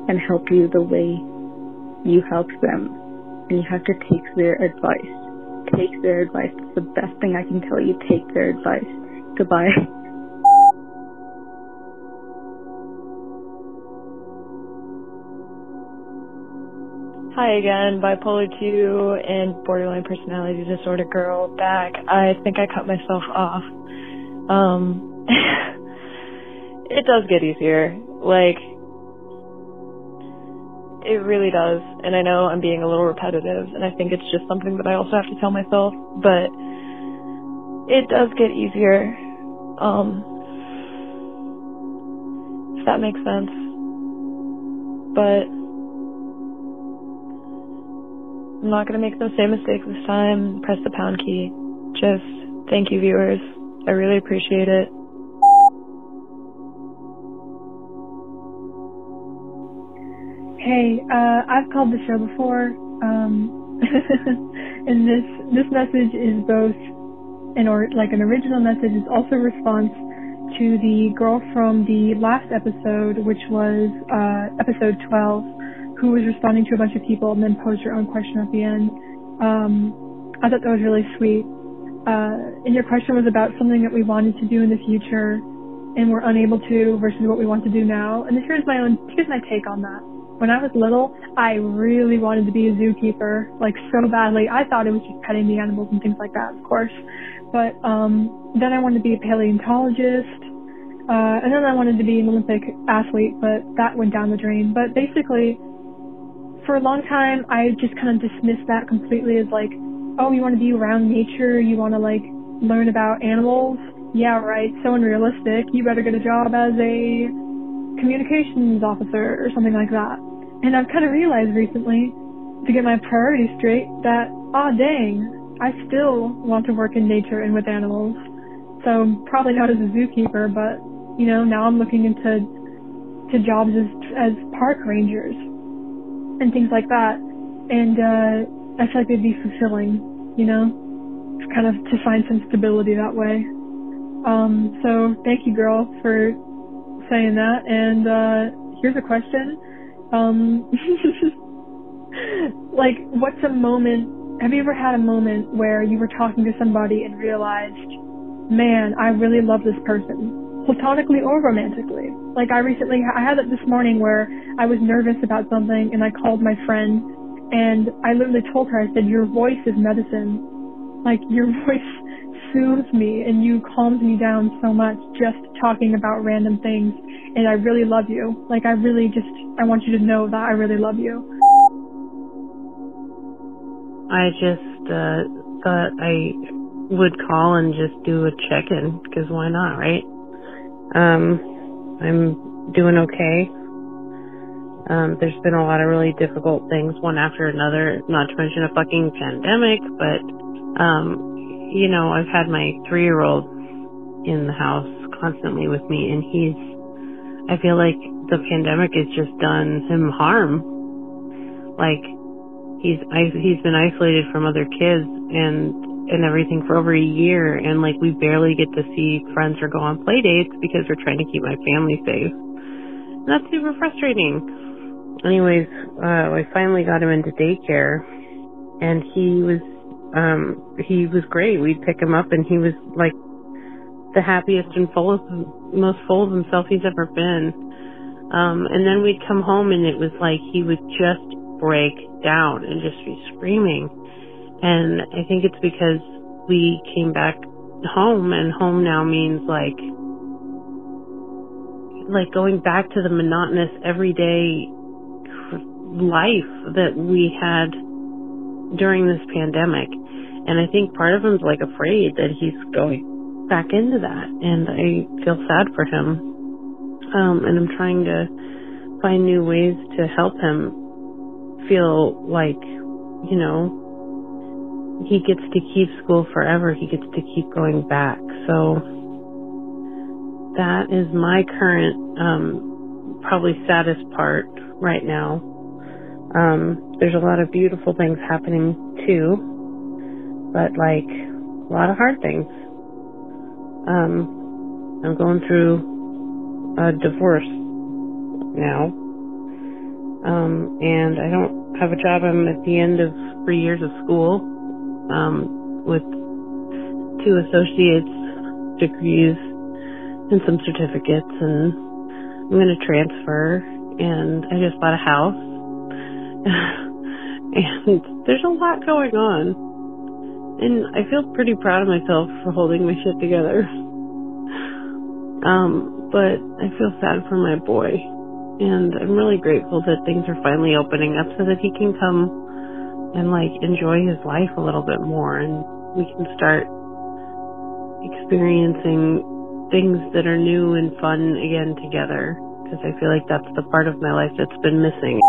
and 0.09 0.19
help 0.19 0.51
you 0.51 0.67
the 0.67 0.83
way 0.83 1.23
you 2.05 2.23
help 2.31 2.49
them. 2.61 2.89
And 3.51 3.59
you 3.59 3.65
have 3.69 3.85
to 3.85 3.95
take 4.11 4.25
their 4.37 4.55
advice. 4.57 5.13
Take 5.77 6.03
their 6.03 6.21
advice. 6.21 6.53
It's 6.53 6.75
the 6.77 6.87
best 6.95 7.13
thing 7.21 7.37
I 7.37 7.43
can 7.43 7.61
tell 7.69 7.81
you. 7.81 7.99
Take 8.09 8.33
their 8.35 8.51
advice. 8.51 8.85
Goodbye. 9.37 9.73
Hi 17.35 17.59
again, 17.59 18.01
bipolar 18.01 18.47
2 18.61 19.19
and 19.27 19.65
borderline 19.65 20.05
personality 20.05 20.63
disorder 20.63 21.05
girl 21.05 21.49
back. 21.57 21.93
I 22.07 22.35
think 22.45 22.59
I 22.61 22.67
cut 22.73 22.87
myself 22.87 23.25
off. 23.35 23.65
Um, 24.49 25.27
it 26.91 27.05
does 27.05 27.25
get 27.29 27.43
easier. 27.43 27.99
Like, 28.23 28.59
it 31.05 31.21
really 31.23 31.51
does. 31.51 31.81
And 32.03 32.17
I 32.17 32.23
know 32.23 32.47
I'm 32.47 32.61
being 32.61 32.83
a 32.83 32.89
little 32.89 33.05
repetitive, 33.05 33.69
and 33.75 33.85
I 33.85 33.91
think 33.97 34.13
it's 34.13 34.25
just 34.33 34.49
something 34.49 34.77
that 34.79 34.87
I 34.87 34.95
also 34.95 35.13
have 35.13 35.29
to 35.29 35.37
tell 35.41 35.51
myself, 35.51 35.95
but 36.23 36.49
it 37.93 38.09
does 38.09 38.31
get 38.39 38.51
easier. 38.51 39.17
Um, 39.79 40.25
if 42.79 42.87
that 42.87 43.01
makes 43.01 43.21
sense. 43.21 43.51
But 45.15 45.49
I'm 48.65 48.71
not 48.71 48.89
going 48.89 48.99
to 48.99 49.05
make 49.05 49.19
those 49.19 49.33
same 49.37 49.51
mistakes 49.53 49.85
this 49.87 50.07
time. 50.07 50.61
Press 50.63 50.79
the 50.85 50.91
pound 50.91 51.19
key. 51.21 51.53
Just 52.01 52.25
thank 52.71 52.91
you, 52.91 53.01
viewers. 53.01 53.41
I 53.87 53.93
really 53.93 54.17
appreciate 54.19 54.69
it. 54.69 54.89
Hey, 60.65 60.97
uh, 61.13 61.45
I've 61.45 61.69
called 61.77 61.93
the 61.93 62.01
show 62.09 62.17
before, 62.17 62.73
um, 63.05 63.53
and 64.89 65.05
this 65.05 65.29
this 65.53 65.69
message 65.69 66.17
is 66.17 66.41
both 66.49 66.73
an 67.61 67.69
or 67.69 67.93
like 67.93 68.17
an 68.17 68.25
original 68.25 68.65
message, 68.65 68.97
is 68.97 69.05
also 69.13 69.37
a 69.37 69.45
response 69.45 69.93
to 70.57 70.81
the 70.81 71.13
girl 71.21 71.45
from 71.53 71.85
the 71.85 72.17
last 72.17 72.49
episode, 72.49 73.21
which 73.29 73.45
was 73.53 73.93
uh, 74.09 74.57
episode 74.57 74.97
12, 75.05 76.01
who 76.01 76.17
was 76.17 76.25
responding 76.25 76.65
to 76.65 76.73
a 76.73 76.81
bunch 76.81 76.97
of 76.97 77.05
people 77.05 77.37
and 77.37 77.45
then 77.45 77.61
posed 77.61 77.85
her 77.85 77.93
own 77.93 78.09
question 78.09 78.41
at 78.41 78.49
the 78.49 78.65
end. 78.65 78.89
Um, 79.45 80.33
I 80.41 80.49
thought 80.49 80.65
that 80.65 80.73
was 80.73 80.81
really 80.81 81.05
sweet. 81.21 81.45
Uh, 82.09 82.65
and 82.65 82.73
your 82.73 82.89
question 82.89 83.21
was 83.21 83.29
about 83.29 83.53
something 83.61 83.85
that 83.85 83.93
we 83.93 84.01
wanted 84.01 84.41
to 84.41 84.49
do 84.49 84.65
in 84.65 84.73
the 84.73 84.81
future 84.89 85.45
and 86.01 86.09
we're 86.09 86.25
unable 86.25 86.57
to 86.57 86.97
versus 87.05 87.21
what 87.29 87.37
we 87.37 87.45
want 87.45 87.65
to 87.69 87.71
do 87.71 87.85
now. 87.85 88.25
And 88.25 88.41
here's 88.49 88.65
my 88.65 88.81
own, 88.81 88.97
here's 89.13 89.29
my 89.29 89.45
take 89.45 89.69
on 89.69 89.85
that 89.85 90.14
when 90.39 90.51
I 90.51 90.59
was 90.59 90.71
little, 90.75 91.15
I 91.37 91.55
really 91.63 92.19
wanted 92.19 92.47
to 92.47 92.53
be 92.53 92.69
a 92.69 92.75
zookeeper, 92.75 93.49
like 93.61 93.75
so 93.93 94.09
badly. 94.11 94.51
I 94.51 94.65
thought 94.67 94.87
it 94.87 94.91
was 94.91 95.03
just 95.07 95.23
petting 95.23 95.47
the 95.47 95.59
animals 95.59 95.89
and 95.93 96.03
things 96.03 96.17
like 96.19 96.33
that, 96.35 96.55
of 96.55 96.63
course. 96.65 96.93
But 97.55 97.79
um 97.87 98.53
then 98.59 98.73
I 98.73 98.83
wanted 98.83 98.99
to 98.99 99.07
be 99.07 99.15
a 99.15 99.21
paleontologist. 99.23 100.43
Uh 101.07 101.39
and 101.43 101.55
then 101.55 101.63
I 101.65 101.75
wanted 101.75 101.99
to 101.99 102.05
be 102.05 102.19
an 102.19 102.29
Olympic 102.29 102.63
athlete, 102.91 103.39
but 103.41 103.63
that 103.79 103.95
went 103.95 104.13
down 104.13 104.31
the 104.31 104.41
drain. 104.41 104.75
But 104.75 104.95
basically 104.95 105.55
for 106.67 106.77
a 106.77 106.83
long 106.83 107.03
time 107.07 107.47
I 107.49 107.71
just 107.79 107.95
kind 107.95 108.11
of 108.11 108.19
dismissed 108.19 108.67
that 108.67 108.89
completely 108.89 109.39
as 109.39 109.47
like, 109.55 109.71
oh, 110.19 110.35
you 110.35 110.43
want 110.43 110.59
to 110.59 110.63
be 110.63 110.73
around 110.73 111.11
nature, 111.11 111.61
you 111.61 111.77
want 111.77 111.95
to 111.95 112.03
like 112.03 112.23
learn 112.59 112.89
about 112.89 113.23
animals. 113.23 113.79
Yeah, 114.15 114.39
right. 114.39 114.71
So 114.83 114.95
unrealistic. 114.95 115.67
You 115.75 115.83
better 115.85 116.03
get 116.03 116.15
a 116.15 116.23
job 116.23 116.55
as 116.55 116.75
a 116.79 117.44
communications 117.99 118.83
officer 118.83 119.39
or 119.43 119.49
something 119.55 119.75
like 119.75 119.91
that. 119.91 120.19
And 120.63 120.77
I've 120.77 120.89
kind 120.89 121.05
of 121.05 121.13
realized 121.13 121.55
recently, 121.55 122.13
to 122.67 122.73
get 122.73 122.85
my 122.85 122.97
priorities 123.09 123.51
straight, 123.59 123.85
that, 124.03 124.33
ah, 124.55 124.71
dang, 124.73 125.59
I 125.61 125.71
still 125.87 126.33
want 126.33 126.67
to 126.67 126.73
work 126.73 126.97
in 126.97 127.07
nature 127.07 127.43
and 127.43 127.53
with 127.53 127.69
animals. 127.69 128.17
So 128.85 129.23
probably 129.27 129.53
not 129.53 129.71
as 129.71 129.77
a 129.77 129.89
zookeeper, 129.93 130.49
but, 130.49 130.81
you 131.21 131.27
know, 131.27 131.45
now 131.45 131.65
I'm 131.65 131.79
looking 131.79 132.05
into 132.05 132.41
to 133.33 133.39
jobs 133.45 133.71
as, 133.77 133.89
as 134.17 134.33
park 134.59 134.79
rangers 134.85 135.37
and 136.41 136.53
things 136.53 136.69
like 136.73 136.89
that. 136.89 137.17
And, 137.17 137.97
uh, 138.01 138.51
I 138.81 138.87
feel 138.89 139.03
like 139.03 139.09
they'd 139.09 139.23
be 139.23 139.37
fulfilling, 139.43 140.35
you 140.37 140.45
know, 140.45 140.67
kind 141.55 141.67
of 141.67 141.75
to 141.75 141.97
find 142.05 142.25
some 142.29 142.45
stability 142.49 142.95
that 142.95 143.15
way. 143.15 143.47
Um, 144.27 144.81
so 144.83 145.15
thank 145.25 145.47
you, 145.47 145.55
girl, 145.55 145.87
for 146.03 146.33
saying 147.11 147.35
that. 147.35 147.67
And 147.67 148.09
uh, 148.09 148.51
here's 148.83 148.97
a 148.97 149.03
question: 149.03 149.59
um, 150.13 150.71
like, 152.73 152.99
what's 153.11 153.43
a 153.45 153.49
moment? 153.49 154.43
Have 154.43 154.53
you 154.53 154.61
ever 154.61 154.75
had 154.75 154.95
a 154.95 154.99
moment 154.99 155.55
where 155.55 155.83
you 155.83 155.99
were 155.99 156.09
talking 156.09 156.45
to 156.45 156.53
somebody 156.59 157.05
and 157.05 157.19
realized, 157.19 157.89
man, 158.51 158.95
I 158.99 159.09
really 159.09 159.41
love 159.41 159.63
this 159.65 159.79
person, 159.87 160.65
platonically 160.67 161.21
or 161.23 161.41
romantically? 161.41 162.11
Like, 162.35 162.51
I 162.51 162.59
recently, 162.59 163.01
I 163.15 163.23
had 163.23 163.39
it 163.39 163.49
this 163.49 163.61
morning 163.67 164.01
where 164.01 164.29
I 164.59 164.67
was 164.67 164.79
nervous 164.83 165.17
about 165.23 165.49
something 165.51 165.91
and 165.93 166.03
I 166.03 166.11
called 166.11 166.43
my 166.43 166.55
friend 166.67 167.15
and 167.53 167.91
I 168.05 168.13
literally 168.13 168.43
told 168.53 168.69
her, 168.71 168.81
I 168.81 168.93
said, 168.95 169.07
your 169.07 169.27
voice 169.27 169.61
is 169.67 169.75
medicine. 169.77 171.03
Like, 171.05 171.21
your 171.29 171.47
voice 171.67 171.91
soothes 172.55 172.91
me 172.95 173.25
and 173.27 173.45
you 173.45 173.61
calmed 173.75 174.01
me 174.01 174.17
down 174.17 174.57
so 174.63 174.73
much 174.73 174.97
just 175.19 175.37
talking 175.61 175.95
about 175.95 176.21
random 176.21 176.59
things 176.63 176.95
and 177.35 177.49
I 177.49 177.53
really 177.53 177.85
love 177.85 178.05
you. 178.09 178.37
Like 178.49 178.65
I 178.65 178.71
really 178.71 179.09
just 179.09 179.29
I 179.59 179.65
want 179.65 179.83
you 179.87 179.99
to 179.99 180.05
know 180.05 180.29
that 180.31 180.37
I 180.37 180.53
really 180.53 180.79
love 180.79 180.99
you. 180.99 181.23
I 184.11 184.31
just 184.41 184.91
uh 184.91 185.25
thought 185.65 185.93
I 185.99 186.33
would 186.91 187.19
call 187.27 187.57
and 187.57 187.75
just 187.75 188.05
do 188.05 188.27
a 188.27 188.31
check-in 188.49 189.01
because 189.03 189.29
why 189.29 189.49
not, 189.51 189.77
right? 189.77 190.05
Um 190.95 191.41
I'm 192.01 192.73
doing 192.73 192.99
okay. 192.99 193.51
Um, 194.91 195.17
there's 195.19 195.39
been 195.43 195.55
a 195.55 195.65
lot 195.65 195.81
of 195.81 195.89
really 195.89 196.13
difficult 196.19 196.69
things, 196.69 196.95
one 197.01 197.17
after 197.17 197.47
another, 197.47 198.03
not 198.09 198.29
to 198.29 198.37
mention 198.37 198.65
a 198.65 198.75
fucking 198.75 199.13
pandemic, 199.19 199.81
but, 199.97 200.21
um, 200.83 201.34
you 201.75 201.91
know, 201.91 202.15
I've 202.15 202.31
had 202.31 202.47
my 202.47 202.73
three 202.89 203.03
year 203.03 203.21
old 203.21 203.45
in 204.25 204.47
the 204.47 204.55
house 204.55 204.89
constantly 205.21 205.67
with 205.67 205.83
me 205.91 206.09
and 206.15 206.23
he's, 206.23 206.57
I 207.51 207.61
feel 207.61 207.77
like 207.77 207.99
the 208.31 208.39
pandemic 208.49 208.95
has 208.95 209.11
just 209.13 209.35
done 209.43 209.85
him 209.91 210.09
harm. 210.15 210.63
Like, 211.77 212.01
he's, 212.81 213.03
he's 213.35 213.61
been 213.67 213.75
isolated 213.75 214.31
from 214.33 214.47
other 214.47 214.65
kids 214.65 215.05
and 215.05 215.85
and 216.05 216.25
everything 216.25 216.63
for 216.67 216.77
over 216.77 216.95
a 216.95 217.01
year 217.01 217.57
and 217.57 217.81
like 217.81 217.97
we 218.01 218.13
barely 218.21 218.55
get 218.55 218.69
to 218.77 218.85
see 218.95 219.25
friends 219.33 219.57
or 219.63 219.69
go 219.69 219.81
on 219.81 220.05
play 220.05 220.21
dates 220.21 220.53
because 220.61 220.85
we're 220.85 221.01
trying 221.01 221.17
to 221.17 221.25
keep 221.33 221.41
my 221.41 221.57
family 221.65 221.97
safe. 222.05 222.29
And 222.29 223.25
that's 223.25 223.49
super 223.49 223.73
frustrating. 223.81 225.17
Anyways, 225.25 225.65
uh 225.97 226.37
I 226.37 226.45
finally 226.53 226.85
got 226.85 227.03
him 227.03 227.09
into 227.09 227.33
daycare 227.33 228.05
and 228.85 229.03
he 229.17 229.41
was 229.41 229.65
um 230.15 230.77
he 230.87 231.07
was 231.07 231.25
great. 231.31 231.61
We'd 231.61 231.83
pick 231.83 232.01
him 232.01 232.15
up 232.15 232.33
and 232.33 232.47
he 232.47 232.59
was 232.59 232.75
like 232.97 233.15
the 234.15 234.23
happiest 234.23 234.69
and 234.77 234.89
fullest 234.93 235.25
most 235.75 235.99
full 236.07 236.25
of 236.25 236.33
himself 236.33 236.67
he's 236.69 236.87
ever 236.87 237.07
been. 237.07 237.53
Um 238.33 238.67
and 238.71 238.87
then 238.87 239.03
we'd 239.03 239.21
come 239.27 239.43
home 239.43 239.73
and 239.73 239.85
it 239.85 239.99
was 239.99 240.13
like 240.21 240.41
he 240.53 240.63
would 240.63 240.83
just 240.97 241.27
break 241.61 241.95
down 242.23 242.65
and 242.65 242.81
just 242.81 242.99
be 243.05 243.15
screaming 243.35 243.91
and 244.65 245.03
I 245.03 245.29
think 245.29 245.45
it's 245.45 245.61
because 245.61 246.01
we 246.49 246.81
came 246.95 247.13
back 247.13 247.37
home 247.93 248.33
and 248.33 248.53
home 248.53 248.83
now 248.83 249.05
means 249.05 249.43
like, 249.45 249.77
like 252.09 252.33
going 252.33 252.61
back 252.61 252.89
to 252.91 253.03
the 253.03 253.11
monotonous 253.11 253.69
everyday 253.85 254.69
life 256.01 256.75
that 256.81 256.97
we 256.97 257.37
had 257.37 257.77
during 258.79 259.07
this 259.07 259.21
pandemic. 259.35 259.89
And 260.47 260.61
I 260.61 260.67
think 260.71 260.95
part 260.95 261.15
of 261.15 261.23
him's 261.23 261.41
like 261.41 261.61
afraid 261.61 262.17
that 262.17 262.31
he's 262.39 262.55
going 262.75 263.47
back 263.49 263.67
into 263.73 263.99
that. 264.01 264.29
And 264.29 264.69
I 264.69 265.25
feel 265.25 265.39
sad 265.49 265.75
for 265.75 265.85
him. 265.85 266.21
Um, 267.15 267.45
and 267.45 267.59
I'm 267.59 267.77
trying 267.77 268.05
to 268.05 268.27
find 269.01 269.25
new 269.25 269.45
ways 269.45 269.77
to 269.97 270.07
help 270.17 270.35
him 270.41 271.65
feel 271.69 272.29
like, 272.29 272.61
you 273.31 273.37
know, 273.37 275.05
he 275.09 275.21
gets 275.21 275.41
to 275.41 275.61
keep 275.75 275.89
school 276.03 276.27
forever. 276.33 276.75
He 276.75 276.87
gets 276.87 277.03
to 277.03 277.23
keep 277.35 277.51
going 277.55 277.87
back. 277.89 278.19
So 278.47 278.81
that 280.57 280.87
is 280.91 281.09
my 281.13 281.45
current, 281.59 282.19
um, 282.19 283.21
probably 283.23 283.55
saddest 283.67 284.09
part 284.13 284.47
right 284.81 285.05
now. 285.05 285.41
Um, 286.35 286.97
there's 287.01 287.15
a 287.15 287.25
lot 287.25 287.41
of 287.41 287.51
beautiful 287.51 287.95
things 287.95 288.19
happening 288.29 288.75
too, 289.07 289.54
but 290.55 290.79
like 290.79 291.11
a 291.11 291.75
lot 291.75 291.91
of 291.91 291.99
hard 291.99 292.23
things. 292.23 292.47
Um, 293.89 295.03
I'm 295.05 295.17
going 295.17 295.41
through 295.47 296.77
a 296.79 296.93
divorce 296.93 297.47
now. 298.55 298.93
Um, 300.25 300.79
and 300.81 301.19
I 301.21 301.29
don't 301.31 301.77
have 301.81 301.93
a 301.93 301.97
job. 301.97 302.23
I'm 302.25 302.49
at 302.49 302.63
the 302.65 302.79
end 302.79 303.01
of 303.01 303.13
three 303.45 303.61
years 303.61 303.81
of 303.83 303.91
school 304.05 304.41
um, 305.13 305.85
with 305.85 306.03
two 307.25 307.37
associate's 307.45 308.09
degrees 308.81 309.37
and 310.31 310.41
some 310.47 310.59
certificates, 310.65 311.29
and 311.41 311.73
I'm 311.75 312.51
going 312.51 312.69
to 312.73 312.87
transfer. 312.87 313.63
And 314.01 314.45
I 314.47 314.57
just 314.59 314.81
bought 314.81 314.95
a 314.95 315.05
house, 315.05 315.37
and 317.55 318.03
there's 318.27 318.45
a 318.45 318.49
lot 318.49 318.85
going 318.87 319.15
on, 319.15 319.55
and 320.61 320.97
I 320.97 321.09
feel 321.11 321.27
pretty 321.35 321.55
proud 321.55 321.83
of 321.83 321.89
myself 321.89 322.29
for 322.45 322.53
holding 322.53 322.87
my 322.87 322.95
shit 323.03 323.19
together. 323.21 323.67
Um, 325.45 326.09
but 326.13 326.39
I 326.63 326.71
feel 326.79 326.93
sad 327.01 327.27
for 327.29 327.37
my 327.37 327.57
boy, 327.61 327.91
and 328.61 328.95
I'm 328.95 329.13
really 329.13 329.39
grateful 329.39 329.83
that 329.83 330.05
things 330.07 330.25
are 330.29 330.41
finally 330.43 330.75
opening 330.75 331.19
up 331.19 331.27
so 331.37 331.45
that 331.45 331.59
he 331.61 331.71
can 331.77 331.93
come 331.99 332.45
and 333.15 333.31
like 333.31 333.51
enjoy 333.63 334.03
his 334.07 334.19
life 334.27 334.51
a 334.57 334.61
little 334.61 334.83
bit 334.83 335.01
more 335.01 335.39
and 335.39 335.63
we 335.95 336.03
can 336.19 336.27
start 336.35 336.67
experiencing 338.03 339.23
things 339.71 339.99
that 340.13 340.27
are 340.27 340.37
new 340.37 340.75
and 340.75 340.91
fun 340.99 341.39
again 341.39 341.79
together 341.79 342.35
because 342.65 342.83
I 342.83 342.91
feel 342.99 343.09
like 343.09 343.27
that's 343.31 343.49
the 343.55 343.63
part 343.71 343.87
of 343.87 344.03
my 344.03 344.13
life 344.13 344.35
that's 344.37 344.59
been 344.63 344.83
missing. 344.83 345.23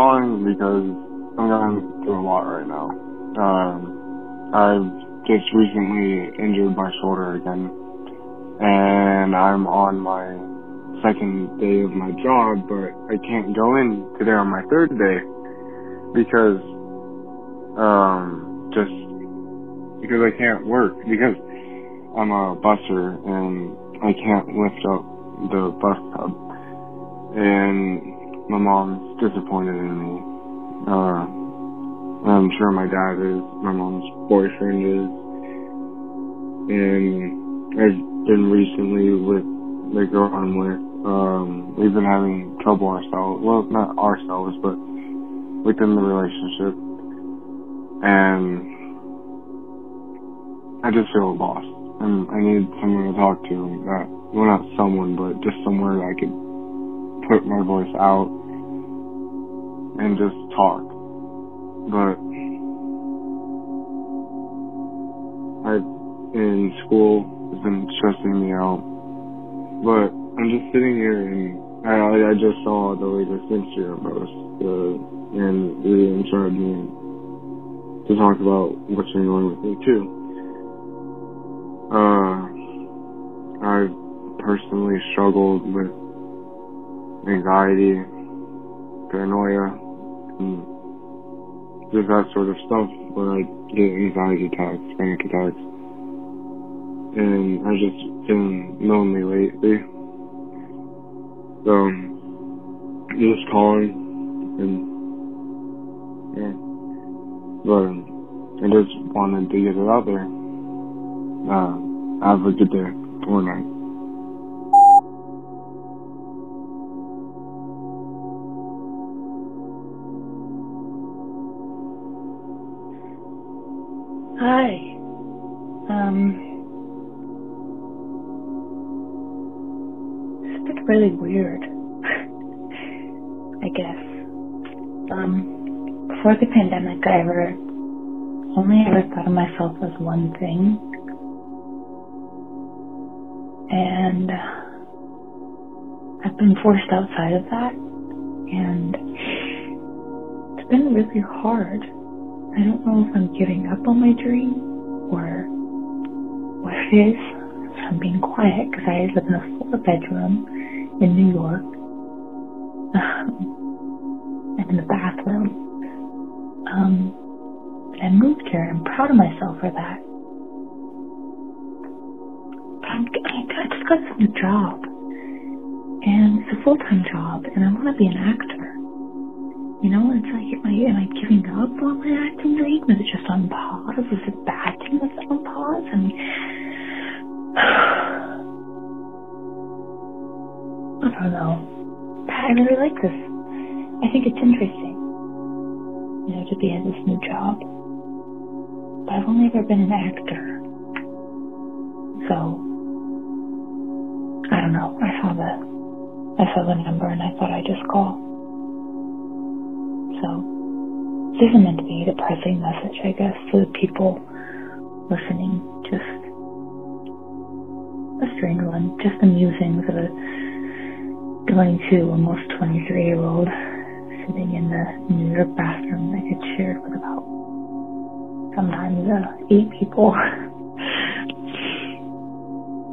Calling 0.00 0.44
because 0.44 0.96
I'm 1.38 1.48
going 1.48 1.94
through 2.04 2.22
a 2.22 2.26
lot 2.26 2.42
right 2.42 2.68
now. 2.68 2.90
Um, 3.36 3.94
I've 4.52 4.92
just 5.26 5.52
recently 5.54 6.32
injured 6.38 6.76
my 6.76 6.90
shoulder 7.02 7.34
again, 7.34 7.72
and 8.58 9.36
I'm 9.36 9.66
on 9.66 9.98
my 10.00 10.46
second 11.02 11.52
day 11.58 11.82
of 11.82 11.92
my 11.92 12.12
job, 12.22 12.66
but 12.68 12.92
I 13.08 13.18
can't 13.26 13.54
go 13.56 13.76
in 13.78 14.08
today 14.18 14.32
on 14.32 14.48
my 14.50 14.62
third 14.70 14.90
day 14.90 15.18
because, 16.14 16.62
um, 17.76 18.52
just 18.74 18.92
because 20.00 20.20
I 20.22 20.36
can't 20.38 20.66
work 20.66 20.96
because 21.04 21.36
I'm 22.16 22.30
a 22.32 22.56
busser 22.56 23.18
and 23.24 23.78
I 24.02 24.12
can't 24.14 24.48
lift 24.48 24.84
up 24.92 25.06
the 25.36 25.76
bus 25.80 25.98
tub, 26.16 26.36
and 27.32 28.19
my 28.50 28.58
mom's 28.58 29.14
disappointed 29.22 29.78
in 29.78 29.94
me. 29.94 30.18
Uh, 30.90 31.22
I'm 32.26 32.50
sure 32.58 32.74
my 32.74 32.90
dad 32.90 33.14
is, 33.22 33.38
my 33.62 33.70
mom's 33.70 34.02
boyfriend 34.26 34.82
is, 34.82 35.06
and 36.74 37.78
I've 37.78 38.26
been 38.26 38.50
recently 38.50 39.14
with 39.22 39.46
the 39.94 40.10
girl 40.10 40.34
I'm 40.34 40.58
with, 40.58 40.82
um, 41.06 41.76
we've 41.78 41.94
been 41.94 42.04
having 42.04 42.58
trouble 42.62 42.88
ourselves, 42.88 43.38
well, 43.38 43.62
not 43.70 43.96
ourselves, 43.96 44.58
but 44.58 44.74
within 45.62 45.94
the 45.94 46.02
relationship, 46.02 46.74
and 48.02 48.66
I 50.82 50.90
just 50.90 51.12
feel 51.14 51.38
lost, 51.38 51.70
and 52.02 52.26
I 52.34 52.38
need 52.42 52.66
someone 52.82 53.14
to 53.14 53.18
talk 53.18 53.38
to, 53.46 53.56
that, 53.86 54.06
well 54.34 54.46
not 54.50 54.66
someone, 54.76 55.14
but 55.14 55.38
just 55.46 55.56
somewhere 55.62 56.02
that 56.02 56.10
I 56.10 56.14
could 56.18 56.34
put 57.30 57.46
my 57.46 57.62
voice 57.62 57.94
out, 57.94 58.39
and 60.00 60.16
just 60.18 60.36
talk 60.56 61.00
but 61.88 62.14
I 65.66 65.76
in 66.36 66.72
school 66.86 67.26
has 67.52 67.62
been 67.64 67.88
stressing 67.98 68.46
me 68.46 68.52
out. 68.52 68.78
But 69.82 70.14
I'm 70.14 70.48
just 70.54 70.72
sitting 70.72 70.94
here 70.94 71.18
and 71.26 71.58
I 71.88 72.30
I 72.30 72.34
just 72.34 72.62
saw 72.62 72.94
the 72.94 73.06
latest 73.06 73.50
Instagram 73.50 74.02
post 74.06 74.30
uh, 74.62 74.94
and 75.40 75.82
really 75.82 76.14
inspired 76.20 76.54
me 76.54 76.86
to 78.06 78.14
talk 78.14 78.38
about 78.38 78.76
what's 78.86 79.10
been 79.12 79.26
going 79.26 79.44
on 79.44 79.50
with 79.50 79.62
me 79.66 79.74
too. 79.82 80.02
Uh, 81.90 82.38
I've 83.66 83.94
personally 84.38 85.00
struggled 85.12 85.66
with 85.74 85.90
anxiety, 87.26 87.98
paranoia, 89.10 89.89
Mm. 90.40 90.64
and 91.82 91.92
just 91.92 92.08
that 92.08 92.26
sort 92.34 92.50
of 92.50 92.56
stuff 92.66 92.90
where 93.14 93.32
I 93.32 93.42
get 93.74 93.92
anxiety 93.92 94.46
attacks, 94.46 94.82
panic 94.98 95.20
attacks. 95.26 95.62
And 96.98 97.66
I've 97.66 97.80
just 97.80 98.28
been 98.28 98.78
lonely 98.80 99.24
lately. 99.24 99.84
So, 101.64 101.70
um, 101.72 102.32
just 103.12 103.50
calling 103.52 104.56
and, 104.60 105.02
yeah. 106.36 106.54
But, 107.64 107.72
um, 107.72 108.60
I 108.62 108.68
just 108.68 108.96
wanted 109.14 109.50
to 109.50 109.58
get 109.60 109.76
it 109.76 109.88
out 109.90 110.06
there. 110.06 110.28
Uh, 111.50 111.78
have 112.26 112.46
a 112.46 112.52
good 112.52 112.70
day 112.70 112.90
or 113.28 113.42
night. 113.42 113.69
Hi. 124.40 124.70
Um, 125.90 126.62
it's 130.30 130.64
been 130.66 130.84
really 130.86 131.12
weird. 131.12 131.62
I 133.46 133.68
guess. 133.76 133.98
Um, 135.12 136.06
before 136.08 136.36
the 136.40 136.46
pandemic, 136.54 136.98
I 137.06 137.20
ever 137.20 137.56
only 138.56 138.84
ever 138.86 139.02
thought 139.14 139.28
of 139.28 139.32
myself 139.34 139.76
as 139.82 139.92
one 140.00 140.32
thing. 140.40 140.80
And 143.70 144.30
I've 146.24 146.36
been 146.38 146.56
forced 146.62 146.90
outside 146.92 147.34
of 147.34 147.44
that. 147.50 147.74
And 148.32 148.96
it's 150.58 150.70
been 150.70 150.94
really 150.94 151.20
hard. 151.42 151.82
I 152.56 152.60
don't 152.64 152.86
know 152.86 153.06
if 153.08 153.16
I'm 153.16 153.30
giving 153.38 153.68
up 153.72 153.86
on 153.88 154.00
my 154.00 154.12
dream 154.22 154.64
or 155.10 155.50
what 156.60 156.74
it 156.92 156.96
is. 156.96 157.16
I'm 157.90 157.98
being 158.00 158.20
quiet 158.20 158.70
because 158.70 158.84
I 158.86 159.08
live 159.14 159.24
in 159.28 159.34
a 159.34 159.46
four 159.58 159.78
bedroom 159.80 160.46
in 161.00 161.16
New 161.16 161.32
York. 161.34 161.66
Um, 162.94 163.48
I'm 164.58 164.70
in 164.70 164.76
the 164.76 164.82
bathroom. 164.82 165.58
Um, 166.70 167.14
I 168.02 168.10
moved 168.10 168.42
here. 168.50 168.68
I'm 168.70 168.82
proud 168.84 169.10
of 169.10 169.16
myself 169.16 169.58
for 169.60 169.72
that. 169.74 170.00
But 172.80 172.90
I'm, 172.90 173.06
I 173.26 173.68
just 173.74 173.88
got 173.88 173.98
some 174.08 174.18
new 174.18 174.32
job. 174.40 174.80
And 176.02 176.40
it's 176.40 176.60
a 176.60 176.64
full-time 176.64 177.04
job, 177.12 177.44
and 177.54 177.64
I 177.64 177.68
want 177.72 177.86
to 177.86 177.98
be 177.98 178.06
an 178.06 178.16
actor. 178.18 178.69
You 179.82 179.90
know, 179.90 180.10
it's 180.14 180.26
like, 180.26 180.54
am 180.56 180.66
I, 180.66 180.90
am 180.90 180.96
I 180.96 181.20
giving 181.20 181.44
up 181.50 181.70
on 181.82 182.00
my 182.00 182.28
acting 182.28 182.56
dream? 182.56 182.84
Is 182.88 183.00
it 183.00 183.06
just 183.16 183.28
on 183.30 183.48
pause? 183.48 183.94
Is 183.98 184.20
it 184.28 184.46
bad 184.46 184.78
thing 184.80 185.00
that's 185.02 185.14
on 185.30 185.44
pause? 185.44 185.84
Mean, 185.94 186.18
I 187.56 188.48
don't 191.22 191.32
know. 191.32 191.68
I 192.28 192.52
really 192.52 192.76
like 192.78 193.02
this. 193.02 193.14
I 194.02 194.08
think 194.12 194.26
it's 194.26 194.38
interesting, 194.42 195.00
you 196.10 196.36
know, 196.36 196.44
to 196.50 196.56
be 196.56 196.74
at 196.74 196.84
this 196.84 196.96
new 197.06 197.20
job. 197.28 197.60
But 199.06 199.14
I've 199.14 199.28
only 199.28 199.48
ever 199.48 199.64
been 199.64 199.82
an 199.82 199.92
actor. 199.92 200.62
So, 202.28 202.60
I 204.52 204.62
don't 204.62 204.74
know. 204.74 204.98
I 205.02 205.22
saw 205.22 205.34
the, 205.34 205.78
I 206.42 206.54
saw 206.54 206.66
the 206.66 206.76
number 206.76 207.08
and 207.08 207.22
I 207.22 207.30
thought 207.38 207.52
I'd 207.52 207.66
just 207.66 207.86
call. 207.90 208.29
So, 210.20 210.28
this 211.34 211.48
isn't 211.48 211.64
meant 211.64 211.78
to 211.78 211.84
be 211.84 212.04
a 212.04 212.12
depressing 212.12 212.60
message, 212.60 213.00
I 213.04 213.12
guess, 213.12 213.36
to 213.52 213.64
the 213.64 213.70
people 213.80 214.20
listening. 215.08 215.64
Just 215.88 216.20
a 218.20 218.28
strange 218.36 218.62
one. 218.62 218.96
Just 219.02 219.16
the 219.20 219.26
musings 219.26 219.84
of 219.88 219.96
a 219.96 220.08
22, 221.52 222.10
almost 222.10 222.44
23 222.58 223.04
year 223.04 223.16
old 223.16 223.48
sitting 224.26 224.54
in 224.54 224.68
the 224.68 224.84
New 225.12 225.34
York 225.34 225.48
bathroom 225.56 226.12
that 226.12 226.22
gets 226.28 226.44
shared 226.56 226.82
with 226.82 226.92
about 226.92 227.24
sometimes 228.54 229.08
uh, 229.08 229.32
eight 229.50 229.70
people. 229.80 230.14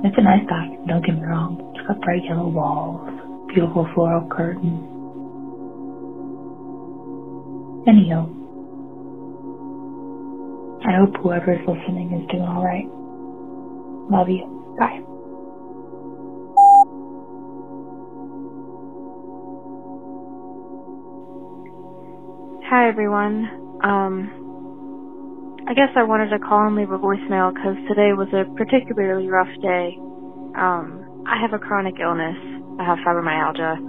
it's 0.07 0.17
a 0.17 0.21
nice 0.23 0.45
bathroom, 0.47 0.87
don't 0.87 1.05
get 1.05 1.15
me 1.15 1.21
wrong. 1.21 1.59
It's 1.75 1.85
got 1.87 1.99
bright 2.01 2.23
yellow 2.23 2.47
walls, 2.47 3.03
beautiful 3.53 3.87
floral 3.93 4.27
curtains. 4.31 4.96
Anyhow, 7.87 8.27
I 10.85 10.97
hope 10.99 11.15
whoever's 11.23 11.65
listening 11.67 12.11
is 12.19 12.29
doing 12.29 12.43
alright. 12.43 12.85
Love 14.11 14.27
you. 14.29 14.43
Bye. 14.77 14.99
Hi 22.69 22.89
everyone. 22.89 23.49
Um, 23.83 24.31
I 25.67 25.73
guess 25.73 25.89
I 25.95 26.03
wanted 26.03 26.29
to 26.31 26.39
call 26.39 26.67
and 26.67 26.75
leave 26.75 26.91
a 26.91 26.99
voicemail 26.99 27.53
because 27.53 27.77
today 27.87 28.11
was 28.13 28.27
a 28.33 28.43
particularly 28.57 29.29
rough 29.29 29.47
day. 29.61 29.95
Um, 30.57 31.05
I 31.25 31.39
have 31.41 31.53
a 31.53 31.59
chronic 31.59 31.95
illness. 32.01 32.37
I 32.79 32.83
have 32.85 32.97
fibromyalgia. 33.07 33.86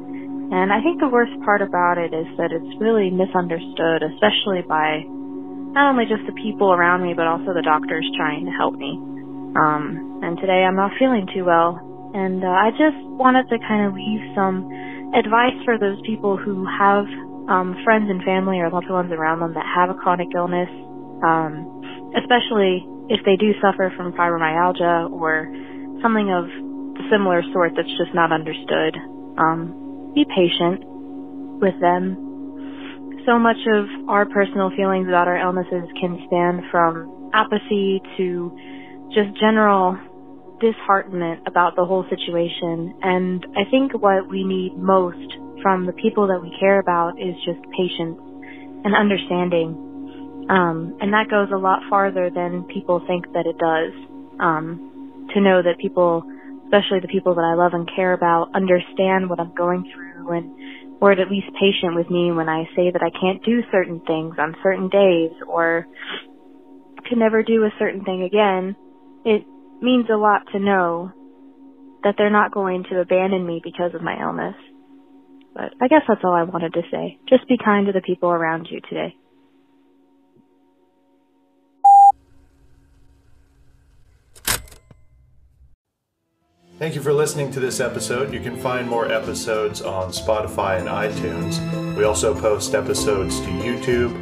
And 0.51 0.73
I 0.73 0.81
think 0.81 1.01
the 1.01 1.13
worst 1.13 1.37
part 1.45 1.61
about 1.61 1.99
it 1.99 2.17
is 2.17 2.27
that 2.41 2.53
it's 2.53 2.73
really 2.81 3.13
misunderstood, 3.13 4.01
especially 4.01 4.65
by 4.65 5.05
not 5.77 5.93
only 5.93 6.09
just 6.09 6.25
the 6.25 6.33
people 6.41 6.73
around 6.73 7.05
me, 7.05 7.13
but 7.13 7.29
also 7.29 7.53
the 7.53 7.63
doctors 7.63 8.09
trying 8.17 8.49
to 8.49 8.55
help 8.57 8.75
me. 8.75 8.97
Um, 9.57 10.21
and 10.25 10.41
today 10.41 10.65
I'm 10.65 10.77
not 10.77 10.97
feeling 10.99 11.29
too 11.35 11.45
well. 11.45 11.77
And 12.17 12.41
uh, 12.41 12.49
I 12.49 12.73
just 12.73 12.97
wanted 13.21 13.45
to 13.53 13.61
kind 13.61 13.85
of 13.85 13.93
leave 13.93 14.25
some 14.33 14.65
advice 15.13 15.57
for 15.69 15.77
those 15.77 16.01
people 16.09 16.41
who 16.41 16.65
have 16.65 17.05
um, 17.53 17.77
friends 17.85 18.09
and 18.09 18.25
family 18.25 18.61
or 18.61 18.71
loved 18.71 18.89
ones 18.89 19.13
around 19.13 19.41
them 19.41 19.53
that 19.53 19.65
have 19.69 19.93
a 19.93 19.97
chronic 20.01 20.29
illness, 20.33 20.69
um, 21.25 21.69
especially 22.17 22.85
if 23.09 23.21
they 23.25 23.37
do 23.37 23.53
suffer 23.61 23.93
from 23.97 24.13
fibromyalgia 24.13 25.13
or 25.13 25.49
something 26.01 26.33
of 26.33 26.49
the 26.97 27.05
similar 27.13 27.43
sort 27.53 27.73
that's 27.77 27.93
just 28.01 28.13
not 28.17 28.33
understood. 28.33 28.97
Um, 29.37 29.88
be 30.15 30.25
patient 30.25 30.85
with 31.61 31.79
them. 31.81 32.17
So 33.27 33.39
much 33.39 33.59
of 33.67 34.09
our 34.09 34.25
personal 34.27 34.71
feelings 34.77 35.09
about 35.09 35.29
our 35.29 35.37
illnesses 35.37 35.85
can 36.01 36.19
span 36.27 36.65
from 36.71 37.31
apathy 37.35 38.01
to 38.17 38.57
just 39.13 39.39
general 39.39 39.99
disheartenment 40.61 41.43
about 41.47 41.77
the 41.77 41.85
whole 41.85 42.05
situation. 42.09 42.95
And 43.03 43.47
I 43.57 43.69
think 43.71 43.93
what 44.01 44.29
we 44.29 44.45
need 44.45 44.77
most 44.77 45.29
from 45.63 45.87
the 45.87 45.93
people 45.93 46.27
that 46.29 46.41
we 46.41 46.55
care 46.59 46.79
about 46.79 47.21
is 47.21 47.35
just 47.45 47.61
patience 47.77 48.19
and 48.85 48.95
understanding. 48.95 50.47
Um, 50.49 50.97
and 51.01 51.13
that 51.13 51.29
goes 51.31 51.49
a 51.53 51.59
lot 51.59 51.81
farther 51.91 52.31
than 52.31 52.65
people 52.65 53.03
think 53.07 53.33
that 53.35 53.47
it 53.47 53.59
does. 53.59 53.93
Um, 54.41 54.89
to 55.35 55.41
know 55.41 55.63
that 55.63 55.79
people, 55.79 56.23
especially 56.69 57.01
the 57.01 57.09
people 57.09 57.35
that 57.35 57.49
I 57.49 57.57
love 57.57 57.73
and 57.73 57.89
care 57.97 58.13
about, 58.13 58.53
understand 58.55 59.31
what 59.31 59.41
I'm 59.41 59.55
going 59.57 59.89
through 59.89 60.37
and 60.37 60.53
or 61.01 61.13
at 61.13 61.31
least 61.31 61.47
patient 61.55 61.95
with 61.95 62.11
me 62.11 62.33
when 62.33 62.49
I 62.49 62.65
say 62.77 62.91
that 62.91 63.03
I 63.03 63.11
can't 63.11 63.43
do 63.45 63.63
certain 63.71 64.01
things 64.01 64.35
on 64.39 64.57
certain 64.63 64.89
days 64.89 65.31
or 65.47 65.87
can 67.09 67.21
never 67.21 67.43
do 67.43 67.65
a 67.65 67.71
certain 67.79 68.05
thing 68.05 68.23
again, 68.23 68.77
it 69.25 69.47
means 69.81 70.07
a 70.13 70.17
lot 70.17 70.43
to 70.53 70.59
know 70.59 71.13
that 72.03 72.15
they're 72.19 72.31
not 72.31 72.53
going 72.53 72.85
to 72.91 73.01
abandon 73.01 73.47
me 73.47 73.61
because 73.63 73.95
of 73.95 74.03
my 74.03 74.21
illness. 74.21 74.55
But 75.55 75.73
I 75.81 75.89
guess 75.89 76.03
that's 76.07 76.21
all 76.25 76.35
I 76.35 76.43
wanted 76.43 76.75
to 76.75 76.83
say. 76.91 77.19
Just 77.29 77.49
be 77.49 77.57
kind 77.63 77.87
to 77.87 77.93
the 77.93 78.03
people 78.03 78.31
around 78.31 78.69
you 78.71 78.81
today. 78.89 79.17
Thank 86.79 86.95
you 86.95 87.03
for 87.03 87.13
listening 87.13 87.51
to 87.51 87.61
this 87.61 87.81
episode. 87.81 88.33
You 88.33 88.39
can 88.39 88.57
find 88.57 88.89
more 88.89 89.11
episodes 89.11 89.83
on 89.83 90.13
Spotify 90.13 90.79
and 90.79 90.87
iTunes. 90.87 91.97
We 91.97 92.05
also 92.05 92.41
post 92.41 92.73
episodes 92.73 93.41
to 93.41 93.47
YouTube, 93.47 94.15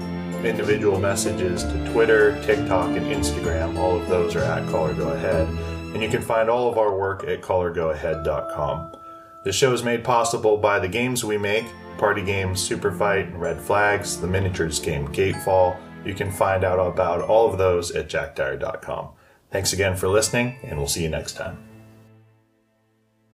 individual 0.43 0.99
messages 0.99 1.65
to 1.65 1.93
Twitter, 1.93 2.43
TikTok, 2.45 2.97
and 2.97 3.05
Instagram. 3.07 3.79
All 3.79 4.01
of 4.01 4.09
those 4.09 4.35
are 4.37 4.43
at 4.43 4.67
Caller 4.71 4.95
Go 4.95 5.11
Ahead. 5.11 5.47
And 5.93 6.03
you 6.03 6.09
can 6.09 6.23
find 6.23 6.49
all 6.49 6.71
of 6.71 6.79
our 6.79 6.97
work 6.97 7.25
at 7.25 7.43
callergoahead.com. 7.43 8.97
The 9.45 9.53
show 9.53 9.75
is 9.75 9.83
made 9.83 10.03
possible 10.03 10.57
by 10.57 10.79
the 10.79 10.89
games 10.89 11.25
we 11.25 11.37
make 11.37 11.67
Party 11.99 12.23
Games, 12.23 12.59
Super 12.63 12.91
Fight, 12.91 13.27
and 13.27 13.41
Red 13.41 13.61
Flags, 13.61 14.19
the 14.19 14.27
miniatures 14.27 14.81
game 14.81 15.09
Gatefall. 15.09 15.77
You 16.07 16.15
can 16.15 16.31
find 16.31 16.65
out 16.65 16.79
about 16.79 17.21
all 17.21 17.51
of 17.51 17.59
those 17.59 17.91
at 17.91 18.09
jackdire.com. 18.09 19.11
Thanks 19.51 19.75
again 19.75 19.95
for 19.95 20.09
listening, 20.09 20.57
and 20.63 20.79
we'll 20.79 20.89
see 20.89 21.03
you 21.03 21.11
next 21.11 21.35
time. 21.35 21.66